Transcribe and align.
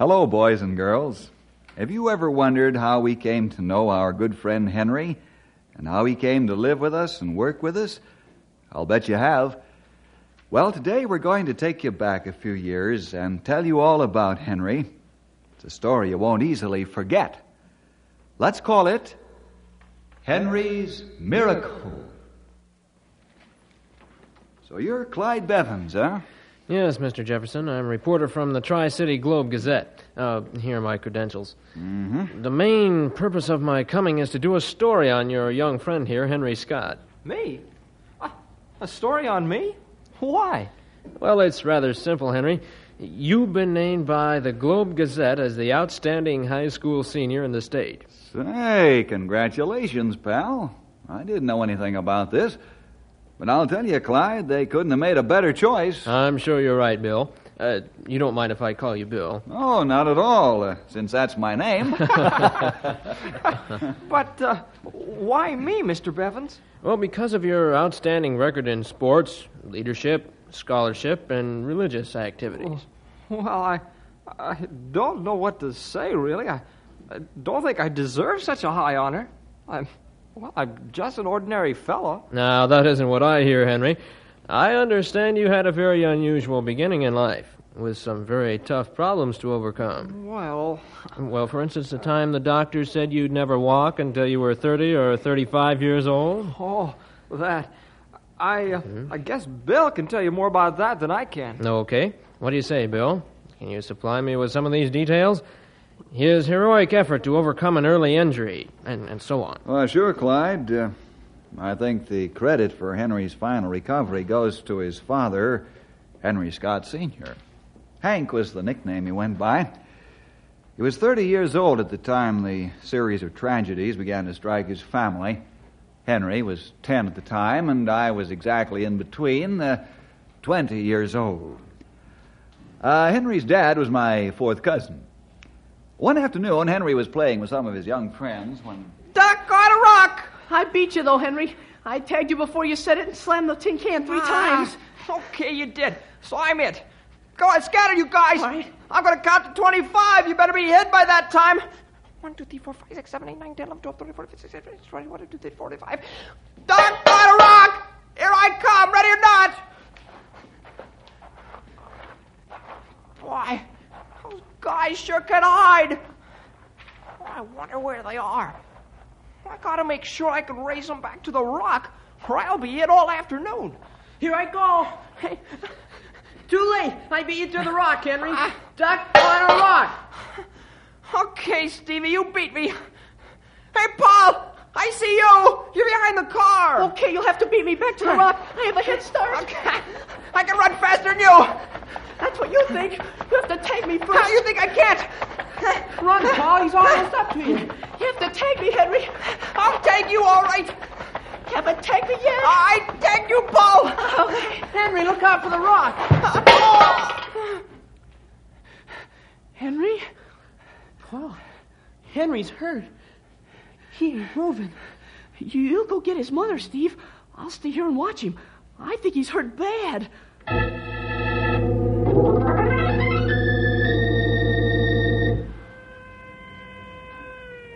Hello, 0.00 0.26
boys 0.26 0.62
and 0.62 0.78
girls. 0.78 1.30
Have 1.76 1.90
you 1.90 2.08
ever 2.08 2.30
wondered 2.30 2.74
how 2.74 3.00
we 3.00 3.14
came 3.14 3.50
to 3.50 3.60
know 3.60 3.90
our 3.90 4.14
good 4.14 4.34
friend 4.34 4.66
Henry 4.66 5.18
and 5.74 5.86
how 5.86 6.06
he 6.06 6.14
came 6.14 6.46
to 6.46 6.54
live 6.54 6.80
with 6.80 6.94
us 6.94 7.20
and 7.20 7.36
work 7.36 7.62
with 7.62 7.76
us? 7.76 8.00
I'll 8.72 8.86
bet 8.86 9.10
you 9.10 9.16
have. 9.16 9.60
Well, 10.50 10.72
today 10.72 11.04
we're 11.04 11.18
going 11.18 11.44
to 11.44 11.52
take 11.52 11.84
you 11.84 11.90
back 11.90 12.26
a 12.26 12.32
few 12.32 12.52
years 12.52 13.12
and 13.12 13.44
tell 13.44 13.66
you 13.66 13.80
all 13.80 14.00
about 14.00 14.38
Henry. 14.38 14.86
It's 15.56 15.64
a 15.64 15.68
story 15.70 16.08
you 16.08 16.16
won't 16.16 16.42
easily 16.42 16.84
forget. 16.84 17.38
Let's 18.38 18.62
call 18.62 18.86
it 18.86 19.14
Henry's 20.22 21.04
Miracle. 21.18 22.06
So 24.66 24.78
you're 24.78 25.04
Clyde 25.04 25.46
Bevins, 25.46 25.92
huh? 25.92 26.20
Yes, 26.70 26.98
Mr. 26.98 27.24
Jefferson. 27.24 27.68
I'm 27.68 27.84
a 27.84 27.88
reporter 27.88 28.28
from 28.28 28.52
the 28.52 28.60
Tri 28.60 28.88
City 28.88 29.18
Globe 29.18 29.50
Gazette. 29.50 30.04
Uh, 30.16 30.42
here 30.60 30.78
are 30.78 30.80
my 30.80 30.98
credentials. 30.98 31.56
Mm-hmm. 31.76 32.42
The 32.42 32.50
main 32.50 33.10
purpose 33.10 33.48
of 33.48 33.60
my 33.60 33.82
coming 33.82 34.18
is 34.18 34.30
to 34.30 34.38
do 34.38 34.54
a 34.54 34.60
story 34.60 35.10
on 35.10 35.30
your 35.30 35.50
young 35.50 35.80
friend 35.80 36.06
here, 36.06 36.28
Henry 36.28 36.54
Scott. 36.54 36.98
Me? 37.24 37.60
A- 38.20 38.30
A 38.82 38.86
story 38.86 39.26
on 39.26 39.48
me? 39.48 39.74
Why? 40.20 40.68
Well, 41.18 41.40
it's 41.40 41.64
rather 41.64 41.92
simple, 41.92 42.30
Henry. 42.30 42.60
You've 43.00 43.52
been 43.52 43.74
named 43.74 44.06
by 44.06 44.38
the 44.38 44.52
Globe 44.52 44.94
Gazette 44.96 45.40
as 45.40 45.56
the 45.56 45.72
outstanding 45.72 46.44
high 46.44 46.68
school 46.68 47.02
senior 47.02 47.42
in 47.42 47.50
the 47.50 47.62
state. 47.62 48.02
Say, 48.32 49.04
congratulations, 49.08 50.14
pal. 50.14 50.72
I 51.08 51.24
didn't 51.24 51.46
know 51.46 51.64
anything 51.64 51.96
about 51.96 52.30
this. 52.30 52.56
But 53.40 53.48
I'll 53.48 53.66
tell 53.66 53.86
you, 53.86 53.98
Clyde, 54.00 54.48
they 54.48 54.66
couldn't 54.66 54.90
have 54.90 54.98
made 54.98 55.16
a 55.16 55.22
better 55.22 55.54
choice. 55.54 56.06
I'm 56.06 56.36
sure 56.36 56.60
you're 56.60 56.76
right, 56.76 57.00
Bill. 57.00 57.32
Uh, 57.58 57.80
you 58.06 58.18
don't 58.18 58.34
mind 58.34 58.52
if 58.52 58.60
I 58.60 58.74
call 58.74 58.94
you 58.94 59.06
Bill? 59.06 59.42
Oh, 59.50 59.82
not 59.82 60.08
at 60.08 60.18
all, 60.18 60.62
uh, 60.62 60.76
since 60.88 61.10
that's 61.10 61.38
my 61.38 61.54
name. 61.54 61.92
But 64.10 64.42
uh, 64.42 64.56
why 64.82 65.56
me, 65.56 65.82
Mr. 65.82 66.14
Bevins? 66.14 66.60
Well, 66.82 66.98
because 66.98 67.32
of 67.32 67.42
your 67.42 67.74
outstanding 67.74 68.36
record 68.36 68.68
in 68.68 68.84
sports, 68.84 69.48
leadership, 69.64 70.34
scholarship, 70.50 71.30
and 71.30 71.66
religious 71.66 72.16
activities. 72.16 72.80
Well, 73.30 73.48
I, 73.48 73.80
I 74.38 74.56
don't 74.90 75.22
know 75.22 75.34
what 75.34 75.60
to 75.60 75.72
say, 75.72 76.14
really. 76.14 76.48
I, 76.48 76.60
I 77.10 77.20
don't 77.42 77.62
think 77.62 77.80
I 77.80 77.88
deserve 77.88 78.42
such 78.42 78.64
a 78.64 78.70
high 78.70 78.96
honor. 78.96 79.30
I'm, 79.66 79.88
well, 80.34 80.52
I'm 80.56 80.90
just 80.92 81.18
an 81.18 81.26
ordinary 81.26 81.74
fellow. 81.74 82.24
Now, 82.32 82.66
that 82.66 82.86
isn't 82.86 83.08
what 83.08 83.22
I 83.22 83.42
hear, 83.42 83.66
Henry. 83.66 83.96
I 84.48 84.74
understand 84.74 85.38
you 85.38 85.48
had 85.48 85.66
a 85.66 85.72
very 85.72 86.02
unusual 86.04 86.60
beginning 86.62 87.02
in 87.02 87.14
life, 87.14 87.46
with 87.76 87.96
some 87.98 88.24
very 88.24 88.58
tough 88.58 88.94
problems 88.94 89.38
to 89.38 89.52
overcome. 89.52 90.26
Well, 90.26 90.80
Well, 91.18 91.46
for 91.46 91.62
instance, 91.62 91.90
the 91.90 91.98
time 91.98 92.32
the 92.32 92.40
doctor 92.40 92.84
said 92.84 93.12
you'd 93.12 93.30
never 93.32 93.58
walk 93.58 93.98
until 94.00 94.26
you 94.26 94.40
were 94.40 94.54
30 94.54 94.94
or 94.94 95.16
35 95.16 95.82
years 95.82 96.06
old. 96.06 96.52
oh, 96.58 96.94
that. 97.30 97.72
I, 98.38 98.72
uh, 98.72 98.80
I 99.10 99.18
guess 99.18 99.44
Bill 99.44 99.90
can 99.90 100.06
tell 100.06 100.22
you 100.22 100.30
more 100.30 100.46
about 100.46 100.78
that 100.78 100.98
than 100.98 101.10
I 101.10 101.26
can. 101.26 101.64
Okay. 101.64 102.14
What 102.38 102.50
do 102.50 102.56
you 102.56 102.62
say, 102.62 102.86
Bill? 102.86 103.22
Can 103.58 103.68
you 103.68 103.82
supply 103.82 104.20
me 104.22 104.34
with 104.36 104.50
some 104.50 104.64
of 104.64 104.72
these 104.72 104.90
details? 104.90 105.42
His 106.12 106.46
heroic 106.46 106.92
effort 106.92 107.24
to 107.24 107.36
overcome 107.36 107.76
an 107.76 107.86
early 107.86 108.16
injury, 108.16 108.68
and, 108.84 109.08
and 109.08 109.22
so 109.22 109.42
on. 109.42 109.58
well, 109.64 109.86
sure, 109.86 110.12
Clyde. 110.12 110.72
Uh, 110.72 110.90
I 111.58 111.74
think 111.74 112.08
the 112.08 112.28
credit 112.28 112.72
for 112.72 112.94
Henry's 112.94 113.34
final 113.34 113.68
recovery 113.68 114.24
goes 114.24 114.62
to 114.62 114.78
his 114.78 114.98
father, 114.98 115.66
Henry 116.22 116.50
Scott 116.50 116.86
Sr. 116.86 117.34
Hank 118.00 118.32
was 118.32 118.52
the 118.52 118.62
nickname 118.62 119.06
he 119.06 119.12
went 119.12 119.38
by. 119.38 119.70
He 120.76 120.82
was 120.82 120.96
30 120.96 121.26
years 121.26 121.56
old 121.56 121.80
at 121.80 121.90
the 121.90 121.98
time 121.98 122.42
the 122.42 122.70
series 122.82 123.22
of 123.22 123.34
tragedies 123.34 123.96
began 123.96 124.26
to 124.26 124.34
strike 124.34 124.68
his 124.68 124.80
family. 124.80 125.42
Henry 126.06 126.42
was 126.42 126.72
10 126.82 127.06
at 127.08 127.14
the 127.14 127.20
time, 127.20 127.68
and 127.68 127.88
I 127.90 128.12
was 128.12 128.30
exactly 128.30 128.84
in 128.84 128.96
between, 128.96 129.60
uh, 129.60 129.84
20 130.42 130.80
years 130.80 131.14
old. 131.14 131.58
Uh, 132.80 133.10
Henry's 133.10 133.44
dad 133.44 133.76
was 133.76 133.90
my 133.90 134.30
fourth 134.30 134.62
cousin. 134.62 135.04
One 136.00 136.16
afternoon, 136.16 136.66
Henry 136.66 136.94
was 136.94 137.08
playing 137.08 137.40
with 137.40 137.50
some 137.50 137.66
of 137.66 137.74
his 137.74 137.86
young 137.86 138.10
friends 138.10 138.64
when. 138.64 138.90
Duck 139.12 139.50
on 139.50 139.72
a 139.72 139.76
rock! 139.82 140.26
I 140.48 140.64
beat 140.64 140.96
you, 140.96 141.02
though, 141.02 141.18
Henry. 141.18 141.54
I 141.84 141.98
tagged 141.98 142.30
you 142.30 142.36
before 142.36 142.64
you 142.64 142.74
said 142.74 142.96
it 142.96 143.08
and 143.08 143.14
slammed 143.14 143.50
the 143.50 143.54
tin 143.54 143.76
can 143.76 144.06
three 144.06 144.20
times. 144.20 144.78
Ah, 145.10 145.20
Okay, 145.28 145.52
you 145.52 145.66
did. 145.66 145.94
So 146.22 146.38
I'm 146.38 146.58
it. 146.60 146.82
Go 147.36 147.48
on, 147.48 147.60
scatter, 147.60 147.92
you 147.92 148.06
guys. 148.06 148.40
All 148.40 148.48
right. 148.48 148.72
I'm 148.90 149.04
going 149.04 149.14
to 149.14 149.22
count 149.22 149.44
to 149.54 149.60
25. 149.60 150.26
You 150.26 150.34
better 150.34 150.54
be 150.54 150.64
hit 150.64 150.90
by 150.90 151.04
that 151.04 151.30
time. 151.30 151.60
1, 152.22 152.34
2, 152.34 152.46
3, 152.46 152.58
4, 152.58 152.72
5, 152.72 152.84
6, 152.94 153.10
7, 153.10 153.28
8, 153.28 153.38
9, 153.38 153.54
10, 153.54 153.66
11, 153.66 153.82
12, 153.82 153.98
13, 153.98 154.14
14, 154.14 154.30
15, 154.30 154.50
16, 154.50 154.60
17, 154.62 154.80
18, 154.80 154.86
20, 154.88 155.10
22, 155.12 155.36
23, 155.36 155.50
24, 155.50 155.68
25. 155.68 156.00
Duck 156.66 157.08
on 157.10 157.28
a 157.28 157.36
rock! 157.36 157.92
Here 158.16 158.30
I 158.32 158.56
come, 158.58 158.90
ready 158.90 159.08
or 159.08 159.20
not. 159.20 159.54
Boy, 163.20 163.60
those 163.60 163.79
guys 164.60 164.98
sure 164.98 165.20
can 165.20 165.42
hide. 165.42 165.98
I 167.24 167.40
wonder 167.40 167.78
where 167.78 168.02
they 168.02 168.16
are. 168.16 168.54
I 169.48 169.56
gotta 169.58 169.84
make 169.84 170.04
sure 170.04 170.28
I 170.30 170.42
can 170.42 170.62
race 170.62 170.86
them 170.86 171.00
back 171.00 171.22
to 171.24 171.30
the 171.30 171.42
rock, 171.42 171.92
or 172.28 172.38
I'll 172.38 172.58
be 172.58 172.72
hit 172.72 172.90
all 172.90 173.10
afternoon. 173.10 173.76
Here 174.18 174.34
I 174.34 174.44
go. 174.50 174.86
Hey, 175.18 175.38
too 176.48 176.70
late. 176.72 176.94
I 177.10 177.22
beat 177.22 177.38
you 177.38 177.46
to 177.46 177.64
the 177.64 177.72
rock, 177.72 178.04
Henry. 178.04 178.32
Duck 178.76 179.08
on 179.16 179.50
a 179.50 179.54
rock. 179.54 180.14
Okay, 181.14 181.68
Stevie, 181.68 182.10
you 182.10 182.30
beat 182.32 182.52
me. 182.52 182.68
Hey, 182.68 183.86
Paul, 183.96 184.49
I 184.74 184.90
see 184.90 185.10
you. 185.16 185.58
You're 185.74 185.86
behind 185.86 186.18
the 186.18 186.32
car. 186.32 186.82
Okay, 186.92 187.12
you'll 187.12 187.24
have 187.26 187.38
to 187.38 187.46
beat 187.46 187.64
me 187.64 187.74
back 187.74 187.96
to 187.98 188.04
the 188.04 188.12
rock. 188.14 188.40
I 188.56 188.66
have 188.66 188.76
a 188.76 188.82
head 188.82 189.02
start. 189.02 189.30
Okay. 189.42 189.80
I 190.32 190.44
can 190.44 190.56
run 190.56 190.70
faster 190.76 191.10
than 191.10 191.18
you. 191.20 191.46
That's 192.20 192.38
what 192.38 192.52
you 192.52 192.64
think. 192.68 192.92
You 193.30 193.40
have 193.40 193.48
to 193.48 193.56
tag 193.58 193.86
me 193.88 193.98
first. 193.98 194.12
How 194.12 194.28
you 194.28 194.40
think 194.42 194.60
I 194.60 194.68
can't? 194.68 196.00
Run, 196.00 196.22
Paul. 196.36 196.62
He's 196.62 196.74
almost 196.74 197.14
up 197.14 197.32
to 197.32 197.38
you. 197.40 197.58
You 197.58 198.06
have 198.06 198.18
to 198.20 198.30
tag 198.30 198.60
me, 198.60 198.70
Henry. 198.70 199.08
I'll 199.54 199.80
take 199.80 200.10
you, 200.10 200.22
all 200.22 200.42
right. 200.44 200.66
You 200.68 201.56
haven't 201.56 201.82
tagged 201.82 202.08
me 202.08 202.14
yet. 202.22 202.42
I 202.44 202.96
take 203.00 203.28
you, 203.28 203.42
Paul. 203.48 203.88
Okay. 204.26 204.56
Henry, 204.72 205.04
look 205.04 205.22
out 205.22 205.42
for 205.42 205.50
the 205.50 205.58
rock. 205.58 205.96
Henry? 209.54 210.00
Paul, 211.00 211.36
Henry's 212.12 212.50
hurt. 212.50 212.84
He 214.00 214.12
ain't 214.12 214.34
moving. 214.34 214.72
You, 215.38 215.60
you 215.60 215.86
go 215.86 216.00
get 216.00 216.16
his 216.16 216.32
mother, 216.32 216.58
Steve. 216.58 216.96
I'll 217.36 217.50
stay 217.50 217.70
here 217.70 217.86
and 217.86 217.98
watch 217.98 218.22
him. 218.22 218.34
I 218.78 218.96
think 219.02 219.12
he's 219.12 219.28
hurt 219.28 219.58
bad. 219.58 220.08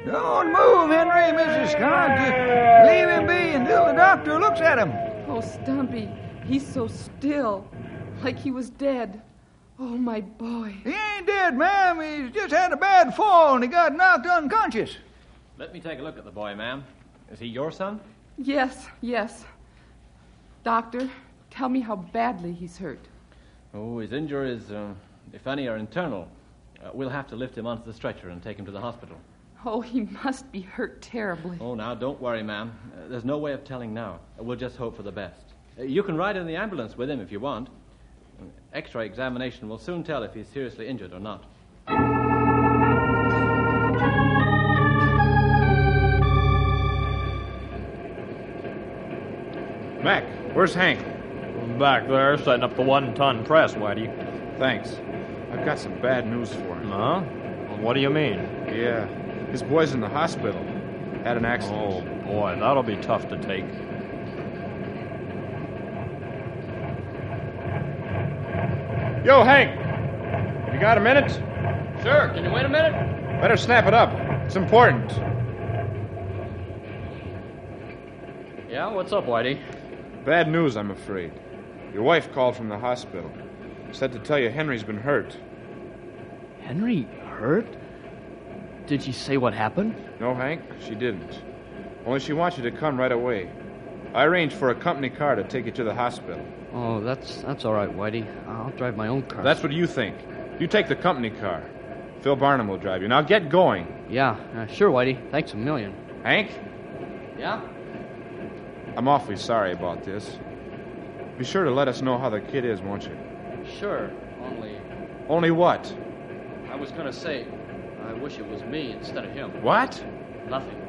Don't 0.07 0.47
move, 0.47 0.89
Henry, 0.89 1.37
Mrs. 1.37 1.73
Scott. 1.73 2.17
Just 2.17 2.89
leave 2.89 3.09
him 3.11 3.27
be 3.27 3.55
until 3.55 3.85
the 3.85 3.93
doctor 3.93 4.41
looks 4.41 4.63
at 4.63 4.79
him. 4.79 4.93
Oh, 5.29 5.43
Stumpy, 5.43 6.09
he's 6.47 6.67
so 6.67 6.87
still, 6.87 7.69
like 8.23 8.39
he 8.39 8.51
was 8.51 8.71
dead. 8.71 9.21
Oh, 9.79 9.99
my 9.99 10.23
boy. 10.23 10.75
He 10.85 10.95
ain't 10.95 11.27
dead, 11.27 11.55
ma'am. 11.59 12.01
He's 12.01 12.35
just 12.35 12.55
had 12.55 12.73
a 12.73 12.79
bad 12.79 13.15
fall 13.15 13.57
and 13.57 13.63
he 13.63 13.69
got 13.69 13.95
knocked 13.95 14.27
unconscious. 14.27 14.97
Let 15.57 15.73
me 15.73 15.81
take 15.81 16.01
a 16.01 16.03
look 16.03 16.19
at 16.19 16.25
the 16.25 16.31
boy, 16.33 16.55
ma'am. 16.55 16.85
Is 17.31 17.39
he 17.39 17.47
your 17.47 17.71
son? 17.71 18.01
Yes, 18.39 18.87
yes. 19.01 19.45
Doctor, 20.65 21.09
tell 21.51 21.69
me 21.69 21.81
how 21.81 21.97
badly 21.97 22.53
he's 22.53 22.77
hurt. 22.77 22.99
Oh, 23.73 23.99
his 23.99 24.13
injuries, 24.13 24.71
uh, 24.73 24.95
if 25.33 25.47
any, 25.47 25.69
are 25.69 25.77
internal. 25.77 26.29
Uh, 26.83 26.91
we'll 26.93 27.09
have 27.09 27.29
to 27.29 27.37
lift 27.37 27.57
him 27.57 27.67
onto 27.67 27.85
the 27.85 27.93
stretcher 27.93 28.31
and 28.31 28.43
take 28.43 28.59
him 28.59 28.65
to 28.67 28.73
the 28.73 28.81
hospital. 28.81 29.17
Oh, 29.65 29.81
he 29.81 30.03
must 30.25 30.51
be 30.51 30.61
hurt 30.61 31.01
terribly. 31.01 31.57
Oh, 31.61 31.75
now, 31.75 31.95
don't 31.95 32.21
worry, 32.21 32.43
ma'am. 32.43 32.73
Uh, 32.93 33.09
there's 33.09 33.25
no 33.25 33.39
way 33.39 33.53
of 33.53 33.65
telling 33.65 33.95
now. 33.95 34.19
We'll 34.39 34.59
just 34.59 34.77
hope 34.77 34.97
for 34.97 35.03
the 35.03 35.13
best. 35.13 35.45
Uh, 35.79 35.85
you 35.85 36.03
can 36.03 36.17
ride 36.17 36.37
in 36.37 36.47
the 36.47 36.57
ambulance 36.57 36.97
with 36.99 37.09
him 37.09 37.21
if 37.21 37.31
you 37.31 37.41
want. 37.41 37.69
X 38.73 38.95
ray 38.95 39.07
examination 39.07 39.69
will 39.69 39.79
soon 39.79 40.03
tell 40.03 40.25
if 40.25 40.35
he's 40.35 40.49
seriously 40.49 40.89
injured 40.89 41.13
or 41.13 41.21
not. 41.21 41.45
Mac, 50.05 50.23
where's 50.53 50.75
Hank? 50.75 51.01
Back 51.79 52.07
there, 52.07 52.37
setting 52.37 52.63
up 52.63 52.77
the 52.77 52.83
one 52.83 53.15
ton 53.15 53.43
press, 53.43 53.73
Whitey. 53.73 54.07
Thanks. 54.59 55.01
I've 55.51 55.65
got 55.65 55.79
some 55.79 55.99
bad 56.03 56.27
news 56.27 56.53
for 56.53 56.77
him. 56.77 56.91
Huh? 56.91 57.21
What 57.81 57.95
do 57.95 58.01
you 58.01 58.11
mean? 58.11 58.39
Yeah, 58.69 59.07
his 59.47 59.63
boy's 59.63 59.95
in 59.95 60.01
the 60.01 60.09
hospital. 60.09 60.63
Had 61.25 61.39
an 61.39 61.47
accident. 61.47 61.81
Oh, 61.81 62.03
boy, 62.27 62.55
that'll 62.61 62.83
be 62.83 62.97
tough 62.97 63.31
to 63.31 63.39
take. 63.39 63.65
Yo, 69.25 69.43
Hank! 69.43 69.75
You 70.75 70.81
got 70.81 70.99
a 70.99 71.01
minute? 71.01 71.33
Sure. 72.03 72.29
Can 72.35 72.45
you 72.45 72.51
wait 72.51 72.67
a 72.67 72.69
minute? 72.69 72.93
Better 73.41 73.57
snap 73.57 73.87
it 73.87 73.95
up. 73.95 74.13
It's 74.45 74.57
important. 74.57 75.11
Yeah, 78.69 78.91
what's 78.91 79.15
up, 79.15 79.25
Whitey? 79.25 79.63
Bad 80.25 80.49
news, 80.51 80.77
I'm 80.77 80.91
afraid. 80.91 81.33
Your 81.93 82.03
wife 82.03 82.33
called 82.33 82.57
from 82.57 82.69
the 82.69 82.79
hospital. 82.79 83.31
Said 83.93 84.13
to 84.13 84.19
tell 84.19 84.39
you 84.39 84.51
Henry's 84.51 84.83
been 84.83 84.99
hurt. 84.99 85.37
Henry 86.63 87.03
hurt? 87.39 87.67
Did 88.87 89.03
she 89.03 89.13
say 89.13 89.37
what 89.37 89.53
happened? 89.55 89.95
No, 90.21 90.35
Hank, 90.35 90.63
she 90.81 90.95
didn't. 90.95 91.41
Only 92.07 92.21
she 92.21 92.33
wants 92.33 92.57
you 92.57 92.63
to 92.65 92.71
come 92.71 92.99
right 92.99 93.13
away. 93.13 93.51
I 94.15 94.25
arranged 94.25 94.57
for 94.57 94.71
a 94.71 94.75
company 94.75 95.11
car 95.11 95.35
to 95.35 95.45
take 95.45 95.67
you 95.67 95.73
to 95.73 95.85
the 95.85 95.95
hospital. 95.95 96.45
Oh, 96.73 97.01
that's 97.01 97.37
that's 97.43 97.65
all 97.65 97.73
right, 97.73 97.89
Whitey. 97.89 98.27
I'll 98.49 98.71
drive 98.71 98.97
my 98.97 99.09
own 99.09 99.23
car. 99.23 99.43
That's 99.43 99.63
what 99.63 99.73
you 99.73 99.87
think. 99.87 100.17
You 100.59 100.67
take 100.67 100.89
the 100.89 100.97
company 100.97 101.31
car. 101.31 101.63
Phil 102.21 102.37
Barnum 102.37 102.69
will 102.69 102.79
drive 102.79 103.03
you. 103.03 103.09
Now 103.09 103.23
get 103.23 103.49
going. 103.49 103.87
Yeah, 104.09 104.37
uh, 104.57 104.67
sure, 104.67 104.91
Whitey. 104.91 105.31
Thanks 105.31 105.53
a 105.53 105.57
million. 105.57 105.95
Hank, 106.23 106.51
Yeah? 107.39 107.61
I'm 108.97 109.09
awfully 109.09 109.37
sorry 109.37 109.73
about 109.73 110.05
this. 110.05 110.39
Be 111.39 111.45
sure 111.45 111.65
to 111.65 111.71
let 111.71 111.89
us 111.89 112.01
know 112.01 112.17
how 112.17 112.31
the 112.31 112.41
kid 112.41 112.65
is, 112.65 112.81
won't 112.81 113.05
you? 113.05 113.17
Sure. 113.79 114.11
Only 114.43 114.79
Only 115.29 115.51
what? 115.51 115.93
I 116.71 116.77
was 116.77 116.91
gonna 116.93 117.13
say, 117.13 117.47
I 118.07 118.13
wish 118.13 118.39
it 118.39 118.47
was 118.47 118.63
me 118.63 118.93
instead 118.93 119.25
of 119.25 119.33
him. 119.33 119.63
What? 119.63 120.05
Nothing. 120.49 120.81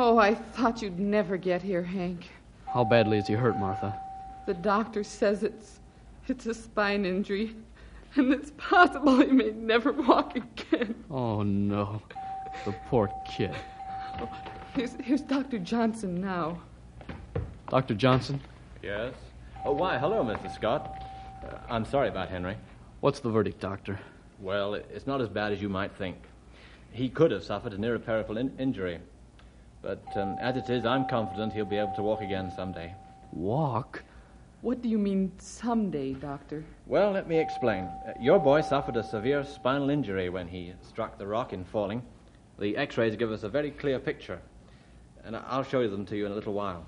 Oh, 0.00 0.18
I 0.18 0.34
thought 0.34 0.82
you'd 0.82 0.98
never 0.98 1.36
get 1.36 1.62
here, 1.62 1.82
Hank. 1.82 2.30
How 2.66 2.84
badly 2.84 3.18
is 3.18 3.26
he 3.26 3.34
hurt, 3.34 3.58
Martha? 3.58 3.98
The 4.46 4.54
doctor 4.54 5.02
says 5.02 5.42
it's 5.42 5.80
it's 6.28 6.46
a 6.46 6.54
spine 6.54 7.06
injury, 7.06 7.56
and 8.16 8.32
it's 8.32 8.52
possible 8.56 9.18
he 9.20 9.26
may 9.32 9.50
never 9.52 9.92
walk 9.92 10.36
again. 10.36 10.94
Oh 11.10 11.42
no, 11.42 12.02
the 12.64 12.72
poor 12.88 13.10
kid. 13.26 13.54
Here's, 14.74 14.92
here's 15.02 15.22
Dr. 15.22 15.58
Johnson 15.58 16.20
now. 16.20 16.60
Dr. 17.68 17.94
Johnson, 17.94 18.40
Yes? 18.82 19.14
Oh, 19.64 19.72
why, 19.72 19.98
hello, 19.98 20.24
Mr. 20.24 20.52
Scott. 20.54 21.02
Uh, 21.44 21.56
I'm 21.68 21.84
sorry 21.84 22.08
about 22.08 22.28
Henry. 22.28 22.56
what's 23.00 23.20
the 23.20 23.28
verdict, 23.30 23.60
Doctor? 23.60 23.98
Well, 24.40 24.74
it's 24.74 25.06
not 25.06 25.20
as 25.20 25.28
bad 25.28 25.52
as 25.52 25.60
you 25.60 25.68
might 25.68 25.94
think. 25.96 26.16
He 26.92 27.08
could 27.08 27.30
have 27.32 27.42
suffered 27.44 27.72
an 27.74 27.82
irreparable 27.84 28.38
in- 28.38 28.56
injury. 28.58 29.00
But 29.82 30.02
um, 30.16 30.36
as 30.40 30.56
it 30.56 30.70
is, 30.70 30.86
I'm 30.86 31.06
confident 31.06 31.52
he'll 31.52 31.64
be 31.64 31.76
able 31.76 31.94
to 31.96 32.02
walk 32.02 32.20
again 32.22 32.52
someday. 32.54 32.94
Walk? 33.32 34.02
What 34.60 34.82
do 34.82 34.88
you 34.88 34.98
mean 34.98 35.30
someday, 35.38 36.14
Doctor? 36.14 36.64
Well, 36.86 37.12
let 37.12 37.28
me 37.28 37.38
explain. 37.38 37.84
Uh, 37.84 38.14
your 38.20 38.40
boy 38.40 38.62
suffered 38.62 38.96
a 38.96 39.04
severe 39.04 39.44
spinal 39.44 39.88
injury 39.88 40.30
when 40.30 40.48
he 40.48 40.72
struck 40.82 41.16
the 41.16 41.28
rock 41.28 41.52
in 41.52 41.64
falling. 41.64 42.02
The 42.58 42.76
x 42.76 42.98
rays 42.98 43.14
give 43.14 43.30
us 43.30 43.44
a 43.44 43.48
very 43.48 43.70
clear 43.70 44.00
picture, 44.00 44.40
and 45.24 45.36
I- 45.36 45.44
I'll 45.46 45.62
show 45.62 45.86
them 45.88 46.04
to 46.06 46.16
you 46.16 46.26
in 46.26 46.32
a 46.32 46.34
little 46.34 46.54
while. 46.54 46.86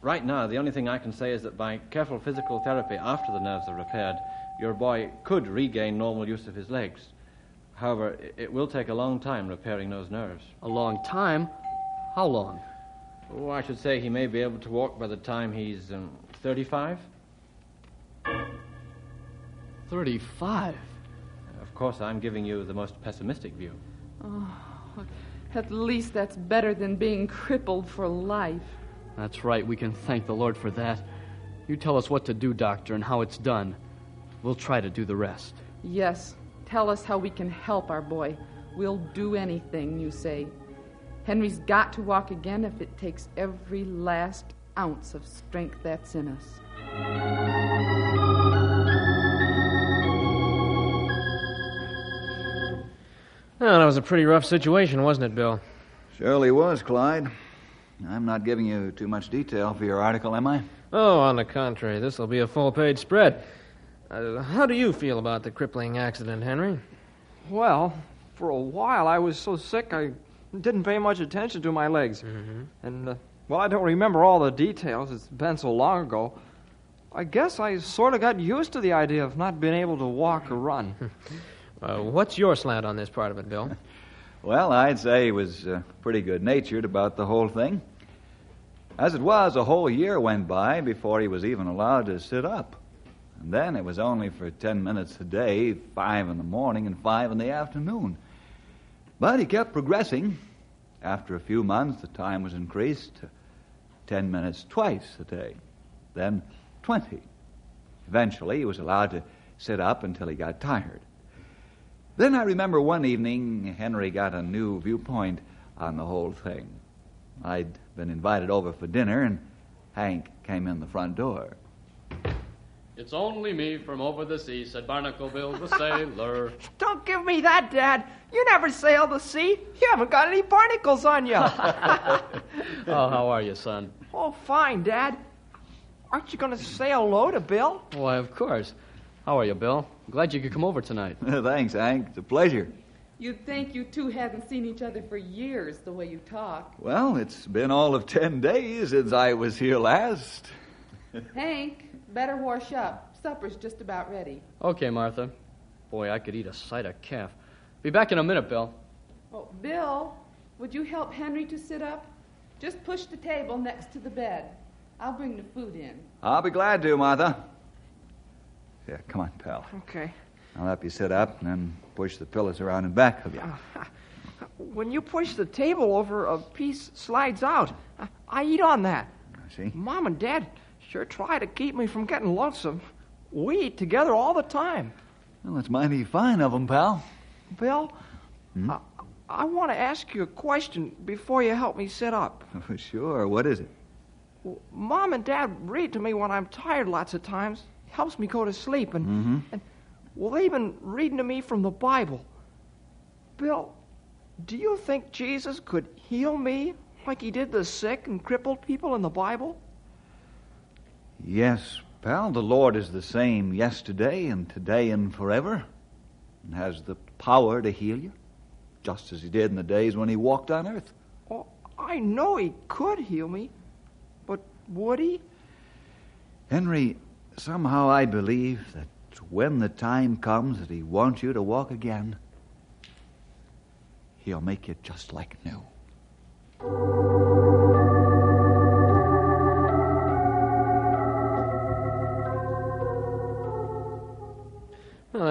Right 0.00 0.24
now, 0.24 0.46
the 0.46 0.56
only 0.56 0.70
thing 0.70 0.88
I 0.88 0.96
can 0.96 1.12
say 1.12 1.32
is 1.32 1.42
that 1.42 1.58
by 1.58 1.78
careful 1.90 2.18
physical 2.18 2.60
therapy 2.60 2.94
after 2.94 3.30
the 3.30 3.40
nerves 3.40 3.68
are 3.68 3.74
repaired, 3.74 4.16
your 4.58 4.72
boy 4.72 5.10
could 5.22 5.46
regain 5.46 5.98
normal 5.98 6.26
use 6.26 6.48
of 6.48 6.54
his 6.54 6.70
legs. 6.70 7.08
However, 7.74 8.16
it 8.38 8.50
will 8.50 8.68
take 8.68 8.88
a 8.88 8.94
long 8.94 9.20
time 9.20 9.48
repairing 9.48 9.90
those 9.90 10.10
nerves. 10.10 10.44
A 10.62 10.68
long 10.68 11.04
time? 11.04 11.50
How 12.14 12.24
long? 12.24 12.58
Oh, 13.34 13.50
I 13.50 13.60
should 13.60 13.78
say 13.78 14.00
he 14.00 14.08
may 14.08 14.26
be 14.26 14.40
able 14.40 14.60
to 14.60 14.70
walk 14.70 14.98
by 14.98 15.08
the 15.08 15.16
time 15.16 15.52
he's 15.52 15.92
um, 15.92 16.10
35. 16.46 17.00
35. 19.90 20.76
Of 21.60 21.74
course, 21.74 22.00
I'm 22.00 22.20
giving 22.20 22.44
you 22.44 22.62
the 22.62 22.72
most 22.72 23.02
pessimistic 23.02 23.52
view. 23.54 23.72
Oh, 24.22 24.48
At 25.56 25.72
least 25.72 26.12
that's 26.12 26.36
better 26.36 26.72
than 26.72 26.94
being 26.94 27.26
crippled 27.26 27.88
for 27.88 28.06
life. 28.06 28.62
That's 29.16 29.42
right, 29.42 29.66
we 29.66 29.74
can 29.74 29.92
thank 29.92 30.28
the 30.28 30.36
Lord 30.36 30.56
for 30.56 30.70
that. 30.70 31.02
You 31.66 31.76
tell 31.76 31.96
us 31.96 32.08
what 32.08 32.24
to 32.26 32.32
do, 32.32 32.54
Doctor, 32.54 32.94
and 32.94 33.02
how 33.02 33.22
it's 33.22 33.38
done. 33.38 33.74
We'll 34.44 34.54
try 34.54 34.80
to 34.80 34.88
do 34.88 35.04
the 35.04 35.16
rest. 35.16 35.52
Yes, 35.82 36.36
tell 36.64 36.88
us 36.88 37.02
how 37.02 37.18
we 37.18 37.30
can 37.30 37.50
help 37.50 37.90
our 37.90 38.02
boy. 38.02 38.36
We'll 38.76 38.98
do 39.14 39.34
anything 39.34 39.98
you 39.98 40.12
say. 40.12 40.46
Henry's 41.24 41.58
got 41.66 41.92
to 41.94 42.02
walk 42.02 42.30
again 42.30 42.64
if 42.64 42.80
it 42.80 42.96
takes 42.96 43.26
every 43.36 43.82
last 43.82 44.54
ounce 44.78 45.14
of 45.14 45.26
strength 45.26 45.78
that's 45.82 46.14
in 46.14 46.28
us. 46.28 47.56
Well, 53.58 53.78
that 53.78 53.84
was 53.86 53.96
a 53.96 54.02
pretty 54.02 54.26
rough 54.26 54.44
situation, 54.44 55.02
wasn't 55.02 55.26
it, 55.26 55.34
Bill? 55.34 55.60
Surely 56.18 56.50
was, 56.50 56.82
Clyde. 56.82 57.30
I'm 58.06 58.26
not 58.26 58.44
giving 58.44 58.66
you 58.66 58.92
too 58.92 59.08
much 59.08 59.30
detail 59.30 59.72
for 59.72 59.84
your 59.86 60.02
article, 60.02 60.36
am 60.36 60.46
I? 60.46 60.62
Oh, 60.92 61.18
on 61.20 61.36
the 61.36 61.44
contrary, 61.44 61.98
this 61.98 62.18
will 62.18 62.26
be 62.26 62.40
a 62.40 62.46
full 62.46 62.70
page 62.70 62.98
spread. 62.98 63.42
Uh, 64.10 64.42
how 64.42 64.66
do 64.66 64.74
you 64.74 64.92
feel 64.92 65.18
about 65.18 65.42
the 65.42 65.50
crippling 65.50 65.96
accident, 65.98 66.42
Henry? 66.42 66.78
Well, 67.48 67.94
for 68.34 68.50
a 68.50 68.56
while 68.56 69.08
I 69.08 69.18
was 69.18 69.38
so 69.38 69.56
sick 69.56 69.92
I 69.94 70.10
didn't 70.60 70.84
pay 70.84 70.98
much 70.98 71.20
attention 71.20 71.62
to 71.62 71.72
my 71.72 71.88
legs. 71.88 72.22
And, 72.82 73.08
uh, 73.08 73.14
well, 73.48 73.60
I 73.60 73.68
don't 73.68 73.82
remember 73.82 74.24
all 74.24 74.40
the 74.40 74.50
details. 74.50 75.10
It's 75.10 75.26
been 75.28 75.56
so 75.56 75.72
long 75.72 76.06
ago. 76.06 76.38
I 77.12 77.24
guess 77.24 77.60
I 77.60 77.78
sort 77.78 78.14
of 78.14 78.20
got 78.20 78.38
used 78.38 78.72
to 78.72 78.80
the 78.80 78.92
idea 78.92 79.24
of 79.24 79.36
not 79.36 79.60
being 79.60 79.74
able 79.74 79.96
to 79.98 80.06
walk 80.06 80.50
or 80.50 80.56
run. 80.56 80.94
Uh, 81.82 81.98
what's 81.98 82.38
your 82.38 82.56
slant 82.56 82.86
on 82.86 82.96
this 82.96 83.10
part 83.10 83.30
of 83.30 83.36
it, 83.36 83.50
Bill? 83.50 83.70
Well, 84.42 84.72
I'd 84.72 84.98
say 84.98 85.26
he 85.26 85.30
was 85.30 85.66
uh, 85.66 85.82
pretty 86.00 86.22
good 86.22 86.42
natured 86.42 86.86
about 86.86 87.18
the 87.18 87.26
whole 87.26 87.48
thing. 87.48 87.82
As 88.98 89.14
it 89.14 89.20
was, 89.20 89.56
a 89.56 89.64
whole 89.64 89.90
year 89.90 90.18
went 90.18 90.48
by 90.48 90.80
before 90.80 91.20
he 91.20 91.28
was 91.28 91.44
even 91.44 91.66
allowed 91.66 92.06
to 92.06 92.18
sit 92.18 92.46
up. 92.46 92.76
And 93.40 93.52
then 93.52 93.76
it 93.76 93.84
was 93.84 93.98
only 93.98 94.30
for 94.30 94.50
ten 94.50 94.82
minutes 94.82 95.20
a 95.20 95.24
day, 95.24 95.74
five 95.94 96.30
in 96.30 96.38
the 96.38 96.44
morning 96.44 96.86
and 96.86 96.98
five 97.02 97.30
in 97.30 97.36
the 97.36 97.50
afternoon. 97.50 98.16
But 99.20 99.38
he 99.38 99.44
kept 99.44 99.74
progressing. 99.74 100.38
After 101.02 101.34
a 101.34 101.40
few 101.40 101.62
months, 101.62 102.00
the 102.00 102.08
time 102.08 102.42
was 102.42 102.54
increased 102.54 103.16
to 103.16 103.28
ten 104.06 104.30
minutes 104.30 104.64
twice 104.68 105.16
a 105.20 105.24
day, 105.24 105.54
then 106.14 106.42
twenty. 106.82 107.22
Eventually, 108.08 108.58
he 108.58 108.64
was 108.64 108.78
allowed 108.78 109.10
to 109.10 109.22
sit 109.58 109.80
up 109.80 110.04
until 110.04 110.28
he 110.28 110.34
got 110.34 110.60
tired. 110.60 111.00
Then 112.16 112.34
I 112.34 112.42
remember 112.42 112.80
one 112.80 113.04
evening 113.04 113.74
Henry 113.78 114.10
got 114.10 114.34
a 114.34 114.42
new 114.42 114.80
viewpoint 114.80 115.40
on 115.76 115.96
the 115.96 116.04
whole 116.04 116.32
thing. 116.32 116.68
I'd 117.44 117.78
been 117.96 118.10
invited 118.10 118.50
over 118.50 118.72
for 118.72 118.86
dinner, 118.86 119.22
and 119.22 119.38
Hank 119.92 120.28
came 120.44 120.66
in 120.66 120.80
the 120.80 120.86
front 120.86 121.16
door. 121.16 121.56
It's 122.96 123.12
only 123.12 123.52
me 123.52 123.76
from 123.76 124.00
over 124.00 124.24
the 124.24 124.38
sea, 124.38 124.64
said 124.64 124.86
Barnacle 124.86 125.28
Bill 125.28 125.52
the 125.52 125.68
sailor. 125.68 126.52
Don't 126.78 127.04
give 127.04 127.22
me 127.26 127.42
that, 127.42 127.70
Dad. 127.70 128.04
You 128.32 128.42
never 128.46 128.70
sailed 128.70 129.10
the 129.10 129.18
sea. 129.18 129.58
You 129.80 129.88
haven't 129.90 130.10
got 130.10 130.28
any 130.28 130.40
barnacles 130.40 131.04
on 131.04 131.26
you. 131.26 131.34
oh, 131.36 132.28
how 132.86 133.28
are 133.28 133.42
you, 133.42 133.54
son? 133.54 133.92
oh, 134.14 134.32
fine, 134.44 134.82
Dad. 134.82 135.18
Aren't 136.10 136.32
you 136.32 136.38
going 136.38 136.52
to 136.52 136.58
say 136.58 136.90
hello 136.90 137.30
to 137.30 137.40
Bill? 137.40 137.82
Why, 137.92 138.16
of 138.16 138.34
course. 138.34 138.72
How 139.26 139.38
are 139.40 139.44
you, 139.44 139.54
Bill? 139.54 139.86
Glad 140.10 140.32
you 140.32 140.40
could 140.40 140.52
come 140.52 140.64
over 140.64 140.80
tonight. 140.80 141.18
Thanks, 141.22 141.74
Hank. 141.74 142.06
It's 142.08 142.18
a 142.18 142.22
pleasure. 142.22 142.72
You'd 143.18 143.44
think 143.44 143.74
you 143.74 143.84
two 143.84 144.08
hadn't 144.08 144.48
seen 144.48 144.64
each 144.64 144.80
other 144.80 145.02
for 145.02 145.18
years, 145.18 145.78
the 145.78 145.92
way 145.92 146.06
you 146.06 146.18
talk. 146.18 146.74
Well, 146.78 147.16
it's 147.16 147.46
been 147.46 147.70
all 147.70 147.94
of 147.94 148.06
ten 148.06 148.40
days 148.40 148.90
since 148.90 149.12
I 149.12 149.34
was 149.34 149.58
here 149.58 149.78
last. 149.78 150.46
Hank, 151.34 151.85
better 152.16 152.38
wash 152.38 152.72
up. 152.72 153.14
Supper's 153.22 153.56
just 153.56 153.82
about 153.82 154.10
ready. 154.10 154.40
Okay, 154.62 154.88
Martha. 154.88 155.30
Boy, 155.90 156.10
I 156.10 156.18
could 156.18 156.34
eat 156.34 156.46
a 156.46 156.52
sight 156.52 156.86
of 156.86 156.98
calf. 157.02 157.30
Be 157.82 157.90
back 157.90 158.10
in 158.10 158.16
a 158.16 158.22
minute, 158.22 158.48
Bill. 158.48 158.72
Oh, 159.34 159.48
Bill, 159.60 160.16
would 160.58 160.74
you 160.74 160.82
help 160.82 161.12
Henry 161.12 161.44
to 161.44 161.58
sit 161.58 161.82
up? 161.82 162.06
Just 162.58 162.82
push 162.84 163.04
the 163.04 163.18
table 163.18 163.58
next 163.58 163.92
to 163.92 163.98
the 163.98 164.08
bed. 164.08 164.56
I'll 164.98 165.12
bring 165.12 165.36
the 165.36 165.42
food 165.42 165.76
in. 165.76 166.00
I'll 166.22 166.40
be 166.40 166.48
glad 166.48 166.80
to, 166.82 166.96
Martha. 166.96 167.44
Yeah, 168.88 168.96
come 169.08 169.20
on, 169.20 169.30
pal. 169.38 169.66
Okay. 169.80 170.10
I'll 170.58 170.64
help 170.64 170.82
you 170.82 170.88
sit 170.88 171.12
up 171.12 171.38
and 171.40 171.50
then 171.50 171.76
push 171.96 172.16
the 172.16 172.24
pillows 172.24 172.62
around 172.62 172.86
in 172.86 172.92
back 172.92 173.26
of 173.26 173.34
you. 173.34 173.42
Uh, 173.42 173.84
when 174.56 174.90
you 174.90 175.02
push 175.02 175.34
the 175.34 175.44
table 175.44 175.94
over, 175.94 176.24
a 176.24 176.38
piece 176.38 176.90
slides 176.94 177.42
out. 177.42 177.72
I, 177.98 178.08
I 178.26 178.44
eat 178.44 178.62
on 178.62 178.80
that. 178.84 179.06
See? 179.54 179.70
Mom 179.74 180.06
and 180.06 180.18
Dad 180.18 180.46
sure 180.88 181.04
try 181.04 181.38
to 181.38 181.46
keep 181.46 181.74
me 181.74 181.86
from 181.86 182.04
getting 182.06 182.34
lonesome. 182.34 182.80
We 183.32 183.60
eat 183.62 183.76
together 183.76 184.14
all 184.14 184.34
the 184.34 184.42
time. 184.42 184.92
Well, 185.44 185.54
that's 185.54 185.68
mighty 185.70 186.04
fine 186.04 186.40
of 186.40 186.54
'em, 186.54 186.66
pal. 186.66 187.02
Bill, 187.58 187.92
I, 188.68 188.78
I 189.28 189.44
want 189.44 189.70
to 189.70 189.76
ask 189.76 190.14
you 190.14 190.22
a 190.22 190.26
question 190.26 190.94
before 191.04 191.42
you 191.42 191.54
help 191.54 191.76
me 191.76 191.86
sit 191.88 192.14
up. 192.14 192.44
sure. 192.76 193.26
What 193.28 193.46
is 193.46 193.60
it? 193.60 193.68
Mom 194.72 195.12
and 195.12 195.24
Dad 195.24 195.50
read 195.68 195.92
to 195.92 195.98
me 195.98 196.14
when 196.14 196.30
I'm 196.30 196.46
tired 196.46 196.88
lots 196.88 197.14
of 197.14 197.22
times. 197.22 197.64
Helps 197.90 198.18
me 198.18 198.26
go 198.26 198.44
to 198.44 198.52
sleep. 198.52 198.94
And, 198.94 199.06
Mm-hmm. 199.06 199.38
and 199.52 199.60
well, 200.14 200.30
they've 200.30 200.50
been 200.50 200.74
reading 200.80 201.18
to 201.18 201.24
me 201.24 201.40
from 201.40 201.62
the 201.62 201.70
Bible. 201.70 202.24
Bill, 203.36 203.74
do 204.46 204.56
you 204.56 204.76
think 204.78 205.10
Jesus 205.12 205.60
could 205.60 205.86
heal 205.94 206.36
me 206.38 206.74
like 207.06 207.20
he 207.20 207.30
did 207.30 207.52
the 207.52 207.64
sick 207.64 208.06
and 208.06 208.22
crippled 208.22 208.62
people 208.62 208.94
in 208.94 209.02
the 209.02 209.10
Bible? 209.10 209.60
Yes, 211.24 211.80
pal. 212.02 212.30
The 212.30 212.42
Lord 212.42 212.76
is 212.76 212.90
the 212.90 213.02
same 213.02 213.54
yesterday 213.54 214.26
and 214.26 214.48
today 214.48 214.90
and 214.90 215.14
forever, 215.14 215.64
and 216.44 216.54
has 216.54 216.82
the 216.82 216.96
power 217.18 217.60
to 217.62 217.70
heal 217.70 217.98
you, 217.98 218.12
just 218.82 219.12
as 219.12 219.22
He 219.22 219.28
did 219.28 219.50
in 219.50 219.56
the 219.56 219.62
days 219.62 219.96
when 219.96 220.08
He 220.08 220.16
walked 220.16 220.50
on 220.50 220.66
earth. 220.68 220.92
Oh, 221.30 221.46
I 221.78 221.98
know 221.98 222.36
he 222.36 222.52
could 222.68 222.98
heal 222.98 223.28
me, 223.28 223.50
but 224.26 224.40
would 224.68 224.98
he? 224.98 225.20
Henry, 226.50 226.96
somehow 227.36 227.88
I 227.90 228.04
believe 228.04 228.72
that 228.74 228.86
when 229.30 229.58
the 229.58 229.68
time 229.68 230.16
comes 230.16 230.60
that 230.60 230.70
He 230.70 230.82
wants 230.82 231.22
you 231.22 231.32
to 231.32 231.42
walk 231.42 231.70
again, 231.70 232.16
He'll 234.18 234.40
make 234.40 234.68
you 234.68 234.74
just 234.82 235.12
like 235.12 235.36
new. 235.44 235.62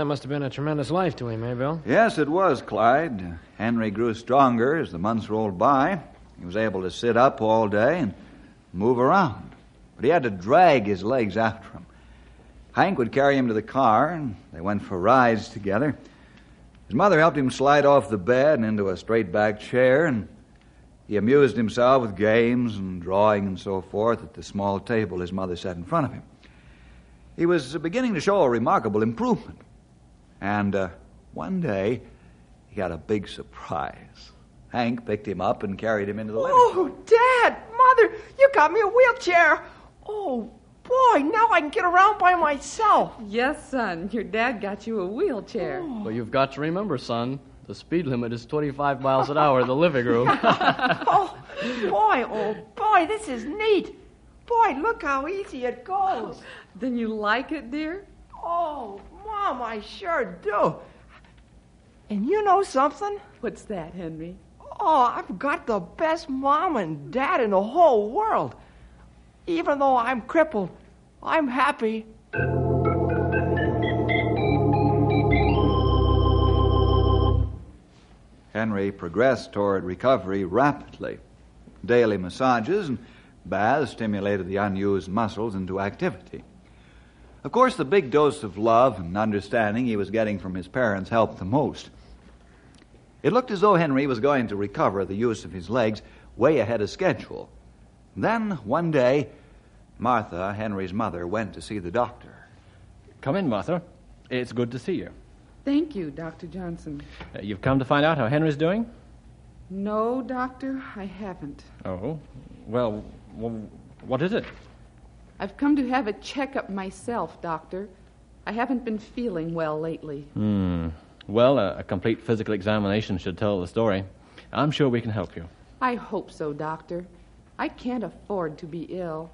That 0.05 0.09
must 0.09 0.21
have 0.21 0.29
been 0.29 0.43
a 0.43 0.51
tremendous 0.51 0.91
life 0.91 1.15
to 1.15 1.29
him, 1.29 1.43
eh, 1.43 1.55
Bill? 1.55 1.81
Yes, 1.83 2.19
it 2.19 2.29
was, 2.29 2.62
Clyde. 2.62 3.39
Henry 3.57 3.89
grew 3.89 4.13
stronger 4.13 4.75
as 4.75 4.91
the 4.91 5.00
months 5.00 5.31
rolled 5.31 5.57
by. 5.57 6.00
He 6.38 6.45
was 6.45 6.55
able 6.55 6.83
to 6.83 6.91
sit 6.91 7.17
up 7.17 7.41
all 7.41 7.67
day 7.67 7.97
and 7.97 8.13
move 8.71 9.00
around. 9.00 9.55
But 9.95 10.05
he 10.05 10.12
had 10.12 10.21
to 10.21 10.29
drag 10.29 10.85
his 10.85 11.03
legs 11.03 11.38
after 11.38 11.67
him. 11.71 11.88
Hank 12.74 13.00
would 13.00 13.12
carry 13.12 13.35
him 13.35 13.47
to 13.47 13.55
the 13.55 13.63
car, 13.63 14.09
and 14.09 14.35
they 14.53 14.62
went 14.62 14.83
for 14.83 15.00
rides 15.00 15.50
together. 15.50 15.97
His 16.85 16.95
mother 16.95 17.17
helped 17.17 17.38
him 17.38 17.50
slide 17.50 17.88
off 17.88 18.07
the 18.07 18.19
bed 18.19 18.59
and 18.59 18.65
into 18.65 18.89
a 18.89 18.97
straight 18.97 19.31
back 19.31 19.59
chair, 19.59 20.05
and 20.05 20.27
he 21.07 21.17
amused 21.17 21.57
himself 21.57 22.03
with 22.03 22.15
games 22.15 22.77
and 22.77 23.01
drawing 23.01 23.47
and 23.47 23.59
so 23.59 23.81
forth 23.81 24.21
at 24.21 24.35
the 24.35 24.43
small 24.43 24.79
table 24.79 25.21
his 25.21 25.33
mother 25.33 25.55
set 25.55 25.77
in 25.77 25.83
front 25.83 26.05
of 26.05 26.13
him. 26.13 26.21
He 27.38 27.47
was 27.47 27.75
beginning 27.77 28.13
to 28.13 28.21
show 28.21 28.43
a 28.43 28.50
remarkable 28.50 29.01
improvement. 29.01 29.62
And 30.45 30.75
uh, 30.75 30.89
one 31.33 31.59
day, 31.59 32.03
he 32.67 32.75
got 32.75 32.91
a 32.91 32.97
big 32.97 33.27
surprise. 33.27 34.31
Hank 34.69 35.03
picked 35.03 35.27
him 35.27 35.41
up 35.41 35.63
and 35.63 35.75
carried 35.75 36.07
him 36.07 36.19
into 36.19 36.33
the 36.33 36.39
living 36.39 36.55
room. 36.55 36.71
Oh, 36.71 37.41
Dad, 37.41 37.57
Mother, 37.75 38.15
you 38.37 38.47
got 38.53 38.71
me 38.71 38.79
a 38.81 38.87
wheelchair. 38.87 39.63
Oh, 40.05 40.51
boy, 40.83 41.23
now 41.23 41.49
I 41.51 41.61
can 41.61 41.69
get 41.69 41.83
around 41.83 42.19
by 42.19 42.35
myself. 42.35 43.15
Yes, 43.25 43.71
son, 43.71 44.07
your 44.11 44.23
dad 44.23 44.61
got 44.61 44.85
you 44.85 44.99
a 44.99 45.07
wheelchair. 45.07 45.81
But 45.81 46.13
you've 46.13 46.29
got 46.29 46.51
to 46.51 46.61
remember, 46.61 46.99
son, 46.99 47.39
the 47.65 47.73
speed 47.73 48.05
limit 48.05 48.31
is 48.31 48.45
25 48.45 49.01
miles 49.01 49.31
an 49.31 49.39
hour 49.39 49.61
in 49.61 49.67
the 49.67 49.75
living 49.75 50.05
room. 50.05 50.27
oh, 50.43 51.35
boy, 51.89 52.23
oh, 52.29 52.55
boy, 52.75 53.07
this 53.07 53.27
is 53.29 53.45
neat. 53.45 53.95
Boy, 54.45 54.77
look 54.79 55.01
how 55.01 55.27
easy 55.27 55.65
it 55.65 55.83
goes. 55.83 56.43
Then 56.75 56.95
you 56.95 57.07
like 57.07 57.51
it, 57.51 57.71
dear? 57.71 58.05
Oh, 58.35 59.01
Mom, 59.25 59.62
I 59.62 59.82
sure 59.82 60.25
do. 60.41 60.75
And 62.10 62.25
you 62.25 62.44
know 62.44 62.63
something? 62.63 63.20
What's 63.41 63.63
that, 63.63 63.94
Henry? 63.94 64.36
Oh, 64.79 65.13
I've 65.15 65.39
got 65.39 65.65
the 65.65 65.79
best 65.79 66.29
mom 66.29 66.77
and 66.77 67.12
dad 67.12 67.41
in 67.41 67.51
the 67.51 67.62
whole 67.62 68.12
world. 68.12 68.55
Even 69.48 69.79
though 69.79 69.98
I'm 69.98 70.22
crippled, 70.22 70.70
I'm 71.24 71.48
happy. 71.48 72.05
Henry 78.53 78.91
progressed 78.91 79.51
toward 79.53 79.84
recovery 79.84 80.46
rapidly. 80.46 81.20
Daily 81.84 82.17
massages 82.17 82.89
and 82.89 82.98
baths 83.46 83.91
stimulated 83.91 84.48
the 84.48 84.58
unused 84.58 85.10
muscles 85.10 85.55
into 85.55 85.79
activity. 85.79 86.44
Of 87.45 87.51
course, 87.51 87.75
the 87.75 87.85
big 87.85 88.09
dose 88.09 88.41
of 88.41 88.57
love 88.57 88.97
and 88.99 89.15
understanding 89.15 89.85
he 89.85 89.97
was 89.97 90.09
getting 90.09 90.39
from 90.39 90.55
his 90.55 90.67
parents 90.67 91.11
helped 91.11 91.37
the 91.37 91.45
most. 91.45 91.91
It 93.21 93.33
looked 93.33 93.51
as 93.51 93.61
though 93.61 93.75
Henry 93.75 94.07
was 94.07 94.19
going 94.19 94.47
to 94.47 94.55
recover 94.55 95.05
the 95.05 95.13
use 95.13 95.45
of 95.45 95.51
his 95.51 95.69
legs 95.69 96.01
way 96.35 96.57
ahead 96.57 96.81
of 96.81 96.89
schedule. 96.89 97.47
Then, 98.15 98.51
one 98.63 98.89
day, 98.89 99.29
Martha, 99.99 100.55
Henry's 100.55 100.91
mother, 100.91 101.27
went 101.27 101.53
to 101.53 101.61
see 101.61 101.77
the 101.77 101.91
doctor. 101.91 102.33
Come 103.21 103.35
in, 103.35 103.47
Martha. 103.47 103.83
It's 104.31 104.51
good 104.51 104.71
to 104.71 104.79
see 104.79 104.95
you. 104.95 105.11
Thank 105.65 105.95
you, 105.95 106.09
Dr. 106.09 106.47
Johnson. 106.47 107.03
Uh, 107.35 107.41
you've 107.43 107.61
come 107.61 107.77
to 107.77 107.85
find 107.85 108.03
out 108.03 108.17
how 108.17 108.25
Henry's 108.25 108.57
doing? 108.57 108.89
No, 109.69 110.23
Doctor, 110.23 110.81
I 110.95 111.05
haven't. 111.05 111.61
Oh, 111.85 112.19
well, 112.65 113.05
well 113.35 113.69
what 114.01 114.23
is 114.23 114.33
it? 114.33 114.45
I've 115.39 115.57
come 115.57 115.75
to 115.75 115.89
have 115.89 116.07
a 116.07 116.13
checkup 116.13 116.69
myself, 116.69 117.41
Doctor. 117.41 117.89
I 118.47 118.51
haven't 118.51 118.85
been 118.85 118.97
feeling 118.97 119.53
well 119.53 119.79
lately. 119.79 120.27
Hmm. 120.33 120.89
Well, 121.27 121.57
a, 121.59 121.77
a 121.77 121.83
complete 121.83 122.21
physical 122.21 122.53
examination 122.53 123.17
should 123.17 123.37
tell 123.37 123.59
the 123.59 123.67
story. 123.67 124.05
I'm 124.53 124.71
sure 124.71 124.87
we 124.87 125.01
can 125.01 125.11
help 125.11 125.35
you. 125.35 125.47
I 125.81 125.95
hope 125.95 126.31
so, 126.31 126.53
Doctor. 126.53 127.05
I 127.57 127.67
can't 127.67 128.03
afford 128.03 128.57
to 128.59 128.65
be 128.65 128.83
ill. 128.83 129.31